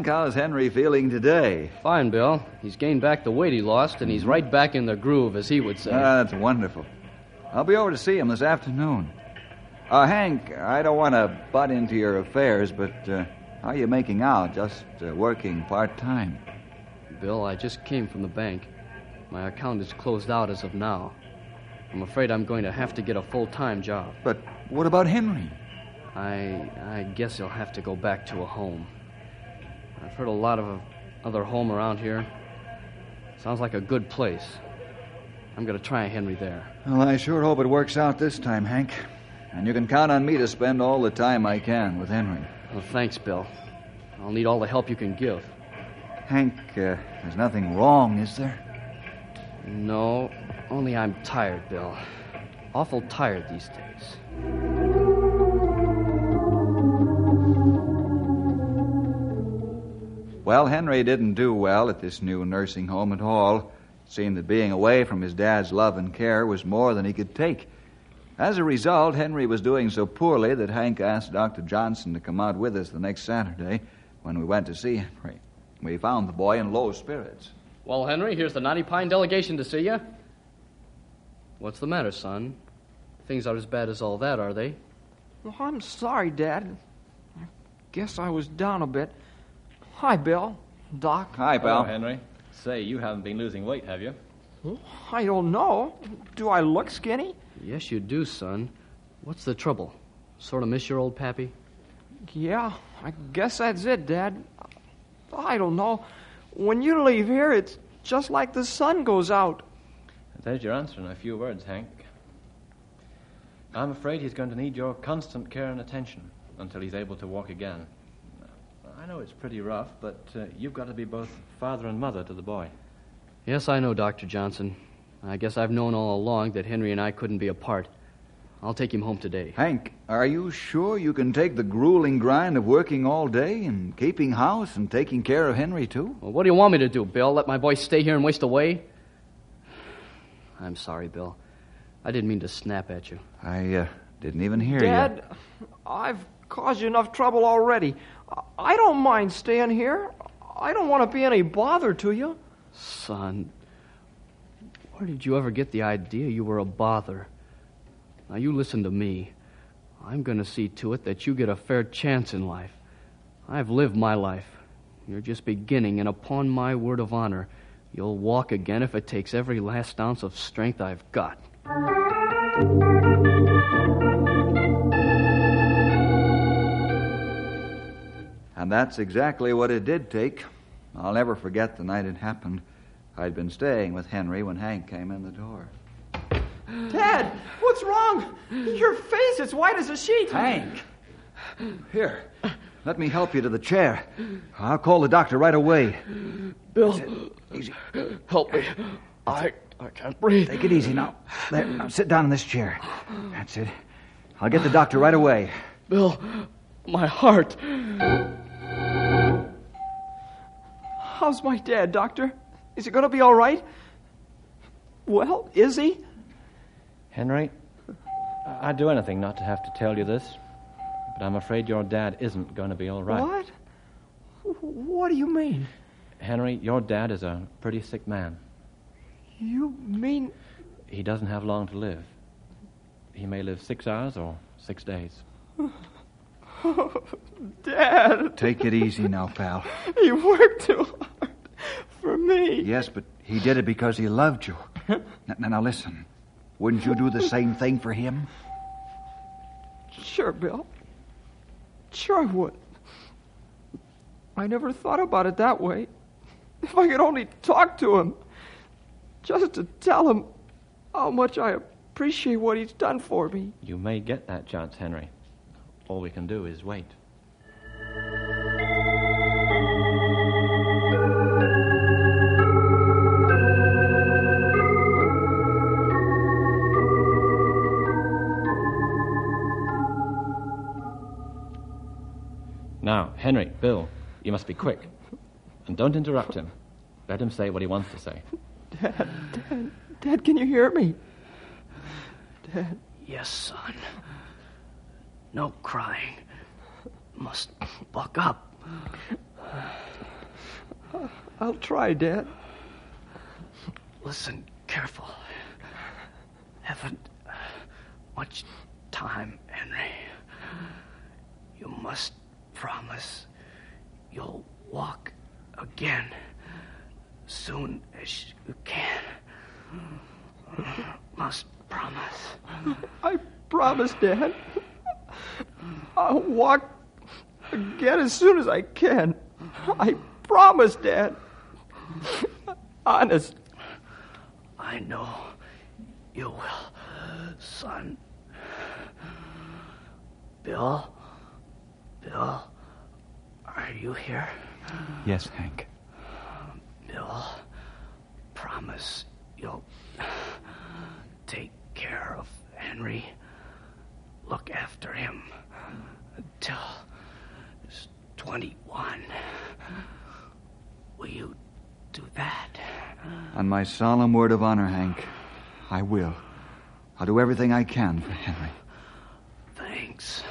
Hank, 0.00 0.08
how's 0.08 0.34
Henry 0.34 0.70
feeling 0.70 1.10
today? 1.10 1.68
Fine, 1.82 2.08
Bill. 2.08 2.42
He's 2.62 2.76
gained 2.76 3.02
back 3.02 3.22
the 3.22 3.30
weight 3.30 3.52
he 3.52 3.60
lost, 3.60 4.00
and 4.00 4.10
he's 4.10 4.24
right 4.24 4.50
back 4.50 4.74
in 4.74 4.86
the 4.86 4.96
groove, 4.96 5.36
as 5.36 5.46
he 5.46 5.60
would 5.60 5.78
say. 5.78 5.90
Ah, 5.92 6.22
that's 6.22 6.32
wonderful. 6.32 6.86
I'll 7.52 7.64
be 7.64 7.76
over 7.76 7.90
to 7.90 7.98
see 7.98 8.16
him 8.16 8.28
this 8.28 8.40
afternoon. 8.40 9.10
Uh, 9.90 10.06
Hank, 10.06 10.56
I 10.56 10.80
don't 10.80 10.96
want 10.96 11.12
to 11.12 11.38
butt 11.52 11.70
into 11.70 11.96
your 11.96 12.20
affairs, 12.20 12.72
but 12.72 13.06
uh, 13.10 13.26
how 13.60 13.68
are 13.68 13.76
you 13.76 13.86
making 13.86 14.22
out? 14.22 14.54
Just 14.54 14.86
uh, 15.02 15.14
working 15.14 15.64
part 15.64 15.98
time? 15.98 16.38
Bill, 17.20 17.44
I 17.44 17.54
just 17.54 17.84
came 17.84 18.08
from 18.08 18.22
the 18.22 18.28
bank. 18.28 18.68
My 19.30 19.48
account 19.48 19.82
is 19.82 19.92
closed 19.92 20.30
out 20.30 20.48
as 20.48 20.64
of 20.64 20.72
now. 20.72 21.12
I'm 21.92 22.00
afraid 22.00 22.30
I'm 22.30 22.46
going 22.46 22.62
to 22.62 22.72
have 22.72 22.94
to 22.94 23.02
get 23.02 23.16
a 23.16 23.22
full 23.22 23.48
time 23.48 23.82
job. 23.82 24.14
But 24.24 24.38
what 24.70 24.86
about 24.86 25.06
Henry? 25.06 25.52
I 26.16 26.70
I 26.86 27.02
guess 27.14 27.36
he'll 27.36 27.50
have 27.50 27.74
to 27.74 27.82
go 27.82 27.94
back 27.94 28.24
to 28.28 28.40
a 28.40 28.46
home. 28.46 28.86
I've 30.02 30.12
heard 30.12 30.28
a 30.28 30.32
lot 30.32 30.58
of 30.58 30.80
other 31.24 31.44
home 31.44 31.70
around 31.70 31.98
here. 31.98 32.26
Sounds 33.38 33.60
like 33.60 33.74
a 33.74 33.80
good 33.80 34.08
place. 34.08 34.44
I'm 35.56 35.64
going 35.64 35.78
to 35.78 35.84
try 35.84 36.06
Henry 36.06 36.34
there. 36.34 36.66
Well, 36.86 37.02
I 37.02 37.16
sure 37.16 37.42
hope 37.42 37.58
it 37.58 37.66
works 37.66 37.96
out 37.96 38.18
this 38.18 38.38
time, 38.38 38.64
Hank. 38.64 38.92
And 39.52 39.66
you 39.66 39.72
can 39.72 39.86
count 39.88 40.12
on 40.12 40.24
me 40.24 40.36
to 40.38 40.46
spend 40.46 40.80
all 40.80 41.02
the 41.02 41.10
time 41.10 41.44
I 41.44 41.58
can 41.58 41.98
with 41.98 42.08
Henry. 42.08 42.46
Well, 42.72 42.82
thanks, 42.92 43.18
Bill. 43.18 43.46
I'll 44.20 44.32
need 44.32 44.46
all 44.46 44.60
the 44.60 44.66
help 44.66 44.88
you 44.88 44.96
can 44.96 45.14
give. 45.14 45.44
Hank, 46.26 46.54
uh, 46.72 46.96
there's 47.22 47.36
nothing 47.36 47.76
wrong, 47.76 48.18
is 48.18 48.36
there? 48.36 48.58
No, 49.66 50.30
only 50.70 50.96
I'm 50.96 51.14
tired, 51.22 51.68
Bill. 51.68 51.96
Awful 52.74 53.02
tired 53.02 53.48
these 53.50 53.68
days. 53.68 54.89
Well, 60.50 60.66
Henry 60.66 61.04
didn't 61.04 61.34
do 61.34 61.54
well 61.54 61.90
at 61.90 62.00
this 62.00 62.22
new 62.22 62.44
nursing 62.44 62.88
home 62.88 63.12
at 63.12 63.20
all. 63.20 63.70
It 64.04 64.12
seemed 64.12 64.36
that 64.36 64.48
being 64.48 64.72
away 64.72 65.04
from 65.04 65.22
his 65.22 65.32
dad's 65.32 65.70
love 65.70 65.96
and 65.96 66.12
care 66.12 66.44
was 66.44 66.64
more 66.64 66.92
than 66.92 67.04
he 67.04 67.12
could 67.12 67.36
take. 67.36 67.68
As 68.36 68.58
a 68.58 68.64
result, 68.64 69.14
Henry 69.14 69.46
was 69.46 69.60
doing 69.60 69.90
so 69.90 70.06
poorly 70.06 70.56
that 70.56 70.68
Hank 70.68 70.98
asked 70.98 71.32
Dr. 71.32 71.62
Johnson 71.62 72.14
to 72.14 72.18
come 72.18 72.40
out 72.40 72.56
with 72.56 72.76
us 72.76 72.88
the 72.88 72.98
next 72.98 73.22
Saturday 73.22 73.80
when 74.24 74.40
we 74.40 74.44
went 74.44 74.66
to 74.66 74.74
see 74.74 74.96
Henry. 74.96 75.38
We 75.82 75.98
found 75.98 76.28
the 76.28 76.32
boy 76.32 76.58
in 76.58 76.72
low 76.72 76.90
spirits. 76.90 77.50
Well, 77.84 78.04
Henry, 78.04 78.34
here's 78.34 78.52
the 78.52 78.60
Knotty 78.60 78.82
Pine 78.82 79.08
delegation 79.08 79.56
to 79.58 79.64
see 79.64 79.82
you. 79.82 80.00
What's 81.60 81.78
the 81.78 81.86
matter, 81.86 82.10
son? 82.10 82.56
Things 83.28 83.46
aren't 83.46 83.58
as 83.58 83.66
bad 83.66 83.88
as 83.88 84.02
all 84.02 84.18
that, 84.18 84.40
are 84.40 84.52
they? 84.52 84.74
Well, 85.44 85.54
I'm 85.60 85.80
sorry, 85.80 86.30
Dad. 86.30 86.76
I 87.38 87.44
guess 87.92 88.18
I 88.18 88.30
was 88.30 88.48
down 88.48 88.82
a 88.82 88.88
bit. 88.88 89.12
Hi, 90.00 90.16
Bill. 90.16 90.56
Doc. 90.98 91.36
Hi, 91.36 91.58
Hello. 91.58 91.82
Henry. 91.82 92.18
Say, 92.52 92.80
you 92.80 92.96
haven't 92.96 93.20
been 93.20 93.36
losing 93.36 93.66
weight, 93.66 93.84
have 93.84 94.00
you? 94.00 94.14
Hmm? 94.62 94.76
I 95.12 95.26
don't 95.26 95.50
know. 95.52 95.94
Do 96.36 96.48
I 96.48 96.60
look 96.62 96.90
skinny? 96.90 97.34
Yes, 97.62 97.90
you 97.90 98.00
do, 98.00 98.24
son. 98.24 98.70
What's 99.20 99.44
the 99.44 99.54
trouble? 99.54 99.92
Sort 100.38 100.62
of 100.62 100.70
miss 100.70 100.88
your 100.88 100.98
old 100.98 101.16
pappy? 101.16 101.52
Yeah, 102.32 102.72
I 103.04 103.12
guess 103.34 103.58
that's 103.58 103.84
it, 103.84 104.06
Dad. 104.06 104.42
I 105.36 105.58
don't 105.58 105.76
know. 105.76 106.02
When 106.54 106.80
you 106.80 107.02
leave 107.04 107.26
here, 107.26 107.52
it's 107.52 107.76
just 108.02 108.30
like 108.30 108.54
the 108.54 108.64
sun 108.64 109.04
goes 109.04 109.30
out. 109.30 109.62
There's 110.42 110.62
your 110.62 110.72
answer 110.72 111.00
in 111.00 111.08
a 111.08 111.14
few 111.14 111.36
words, 111.36 111.62
Hank. 111.62 111.88
I'm 113.74 113.90
afraid 113.90 114.22
he's 114.22 114.32
going 114.32 114.48
to 114.48 114.56
need 114.56 114.74
your 114.76 114.94
constant 114.94 115.50
care 115.50 115.70
and 115.70 115.78
attention 115.78 116.30
until 116.58 116.80
he's 116.80 116.94
able 116.94 117.16
to 117.16 117.26
walk 117.26 117.50
again. 117.50 117.86
I 119.00 119.06
know 119.06 119.20
it's 119.20 119.32
pretty 119.32 119.62
rough, 119.62 119.88
but 120.02 120.18
uh, 120.36 120.44
you've 120.58 120.74
got 120.74 120.88
to 120.88 120.92
be 120.92 121.06
both 121.06 121.30
father 121.58 121.86
and 121.86 121.98
mother 121.98 122.22
to 122.22 122.34
the 122.34 122.42
boy. 122.42 122.68
Yes, 123.46 123.66
I 123.66 123.80
know, 123.80 123.94
Dr. 123.94 124.26
Johnson. 124.26 124.76
I 125.22 125.38
guess 125.38 125.56
I've 125.56 125.70
known 125.70 125.94
all 125.94 126.16
along 126.16 126.52
that 126.52 126.66
Henry 126.66 126.92
and 126.92 127.00
I 127.00 127.10
couldn't 127.10 127.38
be 127.38 127.48
apart. 127.48 127.88
I'll 128.62 128.74
take 128.74 128.92
him 128.92 129.00
home 129.00 129.16
today. 129.16 129.54
Hank, 129.56 129.94
are 130.06 130.26
you 130.26 130.50
sure 130.50 130.98
you 130.98 131.14
can 131.14 131.32
take 131.32 131.56
the 131.56 131.62
grueling 131.62 132.18
grind 132.18 132.58
of 132.58 132.66
working 132.66 133.06
all 133.06 133.26
day 133.26 133.64
and 133.64 133.96
keeping 133.96 134.32
house 134.32 134.76
and 134.76 134.90
taking 134.90 135.22
care 135.22 135.48
of 135.48 135.56
Henry, 135.56 135.86
too? 135.86 136.14
Well, 136.20 136.32
what 136.32 136.42
do 136.42 136.50
you 136.50 136.54
want 136.54 136.72
me 136.72 136.78
to 136.80 136.88
do, 136.90 137.06
Bill? 137.06 137.32
Let 137.32 137.46
my 137.46 137.56
boy 137.56 137.74
stay 137.74 138.02
here 138.02 138.16
and 138.16 138.22
waste 138.22 138.42
away? 138.42 138.82
I'm 140.60 140.76
sorry, 140.76 141.08
Bill. 141.08 141.38
I 142.04 142.10
didn't 142.10 142.28
mean 142.28 142.40
to 142.40 142.48
snap 142.48 142.90
at 142.90 143.10
you. 143.10 143.18
I 143.42 143.76
uh, 143.76 143.86
didn't 144.20 144.42
even 144.42 144.60
hear 144.60 144.80
you. 144.80 144.88
Dad, 144.88 145.24
I've 145.86 146.22
caused 146.50 146.82
you 146.82 146.86
enough 146.88 147.12
trouble 147.12 147.46
already. 147.46 147.94
I- 148.58 148.76
don't 148.76 148.98
mind 148.98 149.32
staying 149.32 149.70
here. 149.70 150.10
I 150.60 150.74
don't 150.74 150.88
want 150.88 151.10
to 151.10 151.14
be 151.14 151.24
any 151.24 151.42
bother 151.42 151.94
to 151.94 152.10
you. 152.10 152.36
Son, 152.72 153.50
where 154.92 155.06
did 155.06 155.24
you 155.24 155.38
ever 155.38 155.50
get 155.50 155.70
the 155.70 155.82
idea 155.82 156.28
you 156.28 156.44
were 156.44 156.58
a 156.58 156.64
bother? 156.64 157.28
Now, 158.28 158.36
you 158.36 158.52
listen 158.52 158.82
to 158.82 158.90
me. 158.90 159.32
I'm 160.04 160.22
going 160.22 160.38
to 160.38 160.44
see 160.44 160.68
to 160.68 160.92
it 160.92 161.04
that 161.04 161.26
you 161.26 161.34
get 161.34 161.48
a 161.48 161.56
fair 161.56 161.82
chance 161.84 162.34
in 162.34 162.46
life. 162.46 162.72
I've 163.48 163.70
lived 163.70 163.96
my 163.96 164.14
life. 164.14 164.46
You're 165.08 165.20
just 165.20 165.44
beginning, 165.44 165.98
and 165.98 166.08
upon 166.08 166.48
my 166.48 166.74
word 166.74 167.00
of 167.00 167.12
honor, 167.12 167.48
you'll 167.92 168.18
walk 168.18 168.52
again 168.52 168.82
if 168.82 168.94
it 168.94 169.06
takes 169.06 169.34
every 169.34 169.60
last 169.60 169.98
ounce 170.00 170.22
of 170.22 170.36
strength 170.36 170.80
I've 170.80 171.02
got. 171.10 171.38
And 178.70 178.78
that's 178.78 179.00
exactly 179.00 179.52
what 179.52 179.72
it 179.72 179.84
did 179.84 180.10
take. 180.12 180.44
I'll 180.94 181.12
never 181.12 181.34
forget 181.34 181.76
the 181.76 181.82
night 181.82 182.04
it 182.04 182.16
happened. 182.16 182.62
I'd 183.16 183.34
been 183.34 183.50
staying 183.50 183.94
with 183.94 184.06
Henry 184.06 184.44
when 184.44 184.54
Hank 184.54 184.88
came 184.88 185.10
in 185.10 185.24
the 185.24 185.32
door. 185.32 185.68
Dad, 186.92 187.32
what's 187.58 187.82
wrong? 187.82 188.36
Your 188.52 188.94
face 188.94 189.40
is 189.40 189.52
white 189.52 189.74
as 189.74 189.90
a 189.90 189.96
sheet. 189.96 190.30
Hank! 190.30 190.84
Here, 191.90 192.30
let 192.84 192.96
me 192.96 193.08
help 193.08 193.34
you 193.34 193.40
to 193.40 193.48
the 193.48 193.58
chair. 193.58 194.04
I'll 194.56 194.78
call 194.78 195.00
the 195.00 195.08
doctor 195.08 195.36
right 195.36 195.56
away. 195.56 195.96
Bill, 196.72 196.94
Easy. 197.52 197.74
help 198.28 198.52
me. 198.52 198.64
I, 199.26 199.52
I 199.80 199.88
can't 199.88 200.20
breathe. 200.20 200.46
Take 200.48 200.62
it 200.62 200.70
easy 200.70 200.92
now. 200.92 201.16
There, 201.50 201.64
now 201.64 201.88
sit 201.88 202.06
down 202.06 202.22
in 202.22 202.30
this 202.30 202.44
chair. 202.44 202.78
That's 203.32 203.56
it. 203.56 203.66
I'll 204.40 204.48
get 204.48 204.62
the 204.62 204.70
doctor 204.70 205.00
right 205.00 205.14
away. 205.14 205.50
Bill, 205.88 206.22
my 206.86 207.08
heart. 207.08 207.56
How's 211.00 211.42
my 211.42 211.58
dad, 211.58 211.92
Doctor? 211.92 212.32
Is 212.76 212.86
he 212.86 212.90
going 212.90 213.02
to 213.02 213.08
be 213.08 213.20
all 213.20 213.34
right? 213.34 213.62
Well, 215.06 215.50
is 215.54 215.76
he? 215.76 215.98
Henry, 217.10 217.50
I'd 218.46 218.76
do 218.76 218.88
anything 218.88 219.20
not 219.20 219.36
to 219.36 219.42
have 219.42 219.62
to 219.64 219.70
tell 219.76 219.98
you 219.98 220.04
this, 220.04 220.38
but 221.18 221.24
I'm 221.24 221.36
afraid 221.36 221.68
your 221.68 221.82
dad 221.82 222.16
isn't 222.20 222.54
going 222.54 222.70
to 222.70 222.76
be 222.76 222.88
all 222.88 223.02
right. 223.02 223.20
What? 223.22 223.50
What 224.62 225.08
do 225.10 225.16
you 225.16 225.26
mean? 225.26 225.66
Henry, 226.18 226.54
your 226.62 226.80
dad 226.80 227.10
is 227.10 227.22
a 227.22 227.46
pretty 227.60 227.82
sick 227.82 228.06
man. 228.06 228.38
You 229.38 229.74
mean. 229.86 230.32
He 230.86 231.02
doesn't 231.02 231.26
have 231.26 231.44
long 231.44 231.66
to 231.68 231.76
live. 231.76 232.04
He 233.12 233.26
may 233.26 233.42
live 233.42 233.60
six 233.60 233.86
hours 233.86 234.16
or 234.16 234.36
six 234.58 234.84
days. 234.84 235.22
Dad, 237.62 238.36
Take 238.36 238.64
it 238.64 238.74
easy 238.74 239.08
now, 239.08 239.28
pal. 239.28 239.64
he 240.00 240.12
worked 240.12 240.62
too 240.62 240.84
hard 240.84 241.30
for 242.00 242.16
me. 242.16 242.62
Yes, 242.62 242.88
but 242.88 243.04
he 243.22 243.40
did 243.40 243.56
it 243.56 243.64
because 243.64 243.96
he 243.96 244.08
loved 244.08 244.46
you. 244.46 244.56
Now, 244.88 245.48
now 245.48 245.60
listen. 245.60 246.04
Wouldn't 246.58 246.84
you 246.84 246.94
do 246.94 247.10
the 247.10 247.22
same 247.22 247.54
thing 247.54 247.78
for 247.78 247.92
him? 247.92 248.26
Sure, 250.02 250.32
Bill. 250.32 250.66
Sure, 251.92 252.22
I 252.22 252.26
would. 252.26 252.54
I 254.36 254.46
never 254.46 254.72
thought 254.72 255.00
about 255.00 255.26
it 255.26 255.36
that 255.38 255.60
way. 255.60 255.86
If 256.62 256.76
I 256.76 256.88
could 256.88 257.00
only 257.00 257.26
talk 257.42 257.78
to 257.78 257.98
him, 257.98 258.14
just 259.22 259.54
to 259.54 259.64
tell 259.80 260.08
him 260.08 260.24
how 260.94 261.10
much 261.10 261.38
I 261.38 261.52
appreciate 261.52 262.36
what 262.36 262.56
he's 262.56 262.72
done 262.72 262.98
for 262.98 263.28
me. 263.28 263.52
You 263.62 263.78
may 263.78 264.00
get 264.00 264.26
that 264.28 264.46
chance, 264.46 264.76
Henry. 264.76 265.08
All 265.90 266.00
we 266.00 266.08
can 266.08 266.28
do 266.28 266.46
is 266.46 266.62
wait. 266.62 266.84
Now, 282.80 283.12
Henry, 283.16 283.50
Bill, 283.60 283.88
you 284.22 284.30
must 284.30 284.46
be 284.46 284.54
quick. 284.54 284.82
And 285.66 285.76
don't 285.76 285.96
interrupt 285.96 286.34
him. 286.34 286.52
Let 287.08 287.20
him 287.20 287.32
say 287.32 287.50
what 287.50 287.62
he 287.62 287.66
wants 287.66 287.90
to 287.90 287.98
say. 287.98 288.22
Dad, 288.80 289.08
Dad, 289.32 289.70
Dad, 290.00 290.24
can 290.24 290.36
you 290.36 290.46
hear 290.46 290.70
me? 290.70 290.94
Dad, 292.54 292.78
Yes, 293.04 293.28
son. 293.28 293.74
No 295.32 295.52
crying. 295.62 296.16
Must 297.14 297.50
buck 297.92 298.18
up. 298.18 298.52
I'll 301.40 301.54
try, 301.54 301.92
Dad. 301.94 302.26
Listen 304.02 304.44
careful. 304.66 305.08
Haven't 306.62 307.08
much 308.16 308.44
time, 308.90 309.38
Henry. 309.46 309.90
You 311.58 311.68
must 311.82 312.14
promise 312.54 313.26
you'll 314.12 314.44
walk 314.70 315.12
again 315.58 316.06
soon 317.26 317.82
as 318.02 318.26
you 318.46 318.54
can. 318.64 319.00
Must 321.16 321.46
promise. 321.68 322.36
I 323.02 323.16
promise, 323.48 323.94
Dad. 324.00 324.34
I'll 325.96 326.20
walk 326.20 326.70
again 327.52 328.00
as 328.00 328.12
soon 328.12 328.38
as 328.38 328.48
I 328.48 328.62
can. 328.62 329.14
I 329.78 329.94
promise, 330.22 330.76
Dad. 330.76 331.16
Honest. 332.86 333.36
I 334.58 334.80
know 334.80 335.08
you 336.14 336.30
will, 336.30 337.34
son. 337.38 337.96
Bill? 340.42 340.92
Bill? 342.02 342.50
Are 343.46 343.72
you 343.80 343.92
here? 343.92 344.28
Yes, 345.06 345.26
Hank. 345.26 345.66
Bill, 346.86 347.24
promise 348.34 349.04
you'll 349.36 349.64
take 351.26 351.52
care 351.74 352.16
of 352.18 352.28
Henry. 352.54 353.04
Look 354.30 354.48
after 354.52 354.92
him 354.92 355.24
until 356.16 356.54
he's 357.64 357.88
21. 358.16 359.02
Will 360.96 361.08
you 361.08 361.34
do 361.92 362.04
that? 362.14 362.50
On 363.34 363.48
my 363.48 363.64
solemn 363.64 364.12
word 364.12 364.30
of 364.30 364.40
honor, 364.40 364.68
Hank, 364.68 365.04
I 365.68 365.82
will. 365.82 366.14
I'll 367.00 367.06
do 367.06 367.18
everything 367.18 367.52
I 367.52 367.64
can 367.64 368.00
for 368.00 368.12
Henry. 368.12 368.50
Thanks. 369.56 370.22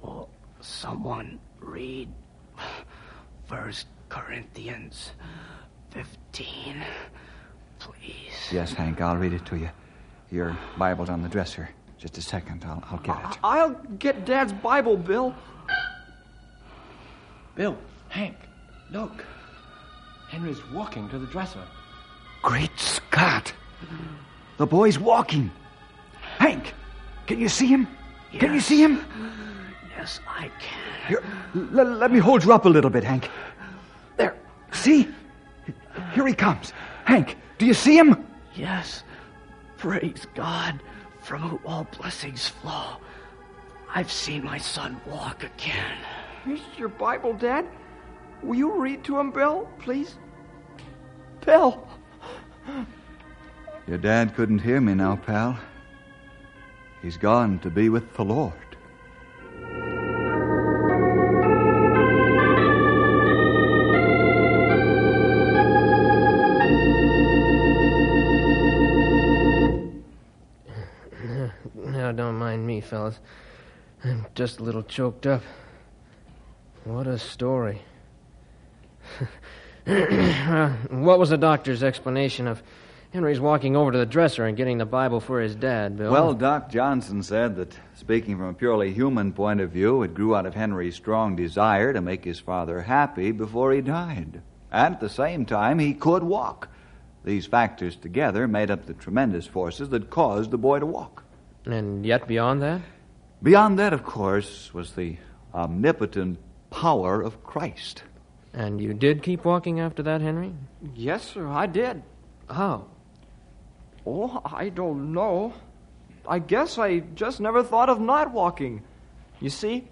Will 0.00 0.30
someone 0.62 1.40
read 1.60 2.08
First 3.44 3.86
Corinthians 4.08 5.12
15, 5.90 6.82
please? 7.80 8.32
Yes, 8.50 8.72
Hank, 8.72 9.02
I'll 9.02 9.18
read 9.18 9.34
it 9.34 9.44
to 9.44 9.56
you. 9.58 9.68
Your 10.30 10.56
Bible's 10.78 11.10
on 11.10 11.22
the 11.22 11.28
dresser. 11.28 11.68
Just 12.02 12.18
a 12.18 12.22
second, 12.22 12.64
I'll, 12.66 12.82
I'll 12.90 12.98
get 12.98 13.16
it. 13.16 13.38
I'll 13.44 13.70
get 14.00 14.26
Dad's 14.26 14.52
Bible, 14.52 14.96
Bill. 14.96 15.32
Bill, 17.54 17.78
Hank, 18.08 18.34
look. 18.90 19.24
Henry's 20.28 20.58
walking 20.72 21.08
to 21.10 21.18
the 21.20 21.26
dresser. 21.26 21.62
Great 22.42 22.76
Scott! 22.76 23.52
The 24.56 24.66
boy's 24.66 24.98
walking. 24.98 25.48
Hank, 26.38 26.74
can 27.28 27.38
you 27.38 27.48
see 27.48 27.68
him? 27.68 27.86
Can 28.32 28.52
you 28.52 28.58
see 28.60 28.82
him? 28.82 29.04
Yes, 29.96 30.18
I 30.28 30.50
can. 30.58 31.06
Here, 31.06 31.22
l- 31.54 31.84
let 31.84 32.10
me 32.10 32.18
hold 32.18 32.42
you 32.42 32.52
up 32.52 32.64
a 32.64 32.68
little 32.68 32.90
bit, 32.90 33.04
Hank. 33.04 33.30
There. 34.16 34.34
See? 34.72 35.06
Here 36.14 36.26
he 36.26 36.34
comes. 36.34 36.72
Hank, 37.04 37.36
do 37.58 37.66
you 37.66 37.74
see 37.74 37.96
him? 37.96 38.26
Yes. 38.56 39.04
Praise 39.78 40.26
God, 40.34 40.80
from 41.22 41.40
whom 41.40 41.60
all 41.64 41.86
blessings 41.98 42.48
flow. 42.48 42.96
I've 43.94 44.10
seen 44.10 44.44
my 44.44 44.58
son 44.58 45.00
walk 45.06 45.44
again. 45.44 45.96
Here's 46.44 46.60
your 46.76 46.88
Bible, 46.88 47.32
Dad. 47.32 47.66
Will 48.42 48.56
you 48.56 48.72
read 48.72 49.04
to 49.04 49.18
him, 49.18 49.30
Bill, 49.30 49.68
please? 49.78 50.16
Bill. 51.44 51.86
Your 53.86 53.98
dad 53.98 54.34
couldn't 54.34 54.60
hear 54.60 54.80
me 54.80 54.94
now, 54.94 55.16
pal. 55.16 55.58
He's 57.00 57.16
gone 57.16 57.58
to 57.60 57.70
be 57.70 57.88
with 57.88 58.14
the 58.14 58.24
Lord. 58.24 58.52
Fellas. 72.92 73.18
I'm 74.04 74.26
just 74.34 74.60
a 74.60 74.62
little 74.62 74.82
choked 74.82 75.26
up. 75.26 75.40
What 76.84 77.06
a 77.06 77.18
story. 77.18 77.80
Uh, 79.86 80.68
what 80.90 81.18
was 81.18 81.30
the 81.30 81.38
doctor's 81.38 81.82
explanation 81.82 82.46
of 82.46 82.62
Henry's 83.14 83.40
walking 83.40 83.76
over 83.76 83.92
to 83.92 83.96
the 83.96 84.04
dresser 84.04 84.44
and 84.44 84.58
getting 84.58 84.76
the 84.76 84.84
Bible 84.84 85.20
for 85.20 85.40
his 85.40 85.54
dad, 85.54 85.96
Bill? 85.96 86.12
Well, 86.12 86.34
Doc 86.34 86.70
Johnson 86.70 87.22
said 87.22 87.56
that, 87.56 87.74
speaking 87.94 88.36
from 88.36 88.48
a 88.48 88.54
purely 88.54 88.92
human 88.92 89.32
point 89.32 89.62
of 89.62 89.70
view, 89.70 90.02
it 90.02 90.12
grew 90.12 90.36
out 90.36 90.44
of 90.44 90.54
Henry's 90.54 90.94
strong 90.94 91.34
desire 91.34 91.94
to 91.94 92.02
make 92.02 92.26
his 92.26 92.40
father 92.40 92.82
happy 92.82 93.32
before 93.32 93.72
he 93.72 93.80
died. 93.80 94.42
And 94.70 94.96
at 94.96 95.00
the 95.00 95.08
same 95.08 95.46
time, 95.46 95.78
he 95.78 95.94
could 95.94 96.24
walk. 96.24 96.68
These 97.24 97.46
factors 97.46 97.96
together 97.96 98.46
made 98.46 98.70
up 98.70 98.84
the 98.84 98.92
tremendous 98.92 99.46
forces 99.46 99.88
that 99.88 100.10
caused 100.10 100.50
the 100.50 100.58
boy 100.58 100.80
to 100.80 100.86
walk. 100.86 101.21
And 101.64 102.04
yet 102.04 102.26
beyond 102.26 102.62
that? 102.62 102.80
Beyond 103.42 103.78
that, 103.78 103.92
of 103.92 104.04
course, 104.04 104.72
was 104.72 104.92
the 104.92 105.16
omnipotent 105.54 106.38
power 106.70 107.20
of 107.22 107.42
Christ. 107.44 108.02
And 108.52 108.80
you 108.80 108.94
did 108.94 109.22
keep 109.22 109.44
walking 109.44 109.80
after 109.80 110.02
that, 110.02 110.20
Henry? 110.20 110.52
Yes, 110.94 111.22
sir, 111.22 111.46
I 111.46 111.66
did. 111.66 112.02
How? 112.48 112.86
Oh, 114.06 114.40
I 114.44 114.68
don't 114.68 115.12
know. 115.12 115.54
I 116.26 116.38
guess 116.38 116.78
I 116.78 117.00
just 117.00 117.40
never 117.40 117.62
thought 117.62 117.88
of 117.88 118.00
not 118.00 118.32
walking. 118.32 118.82
You 119.40 119.50
see, 119.50 119.88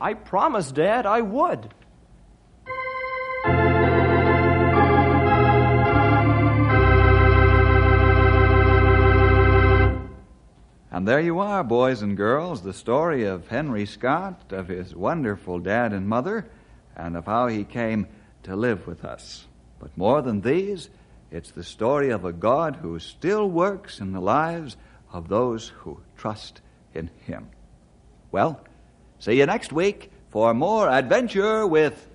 I 0.00 0.14
promised 0.14 0.74
Dad 0.74 1.06
I 1.06 1.20
would. 1.20 1.72
And 11.00 11.08
there 11.08 11.18
you 11.18 11.38
are, 11.38 11.64
boys 11.64 12.02
and 12.02 12.14
girls, 12.14 12.60
the 12.60 12.74
story 12.74 13.24
of 13.24 13.48
Henry 13.48 13.86
Scott, 13.86 14.52
of 14.52 14.68
his 14.68 14.94
wonderful 14.94 15.58
dad 15.58 15.94
and 15.94 16.06
mother, 16.06 16.46
and 16.94 17.16
of 17.16 17.24
how 17.24 17.46
he 17.46 17.64
came 17.64 18.06
to 18.42 18.54
live 18.54 18.86
with 18.86 19.02
us. 19.02 19.46
But 19.78 19.96
more 19.96 20.20
than 20.20 20.42
these, 20.42 20.90
it's 21.30 21.52
the 21.52 21.64
story 21.64 22.10
of 22.10 22.26
a 22.26 22.34
God 22.34 22.76
who 22.76 22.98
still 22.98 23.48
works 23.48 23.98
in 23.98 24.12
the 24.12 24.20
lives 24.20 24.76
of 25.10 25.28
those 25.28 25.68
who 25.68 26.02
trust 26.18 26.60
in 26.92 27.08
him. 27.26 27.48
Well, 28.30 28.60
see 29.20 29.38
you 29.38 29.46
next 29.46 29.72
week 29.72 30.10
for 30.28 30.52
more 30.52 30.86
adventure 30.86 31.66
with 31.66 32.09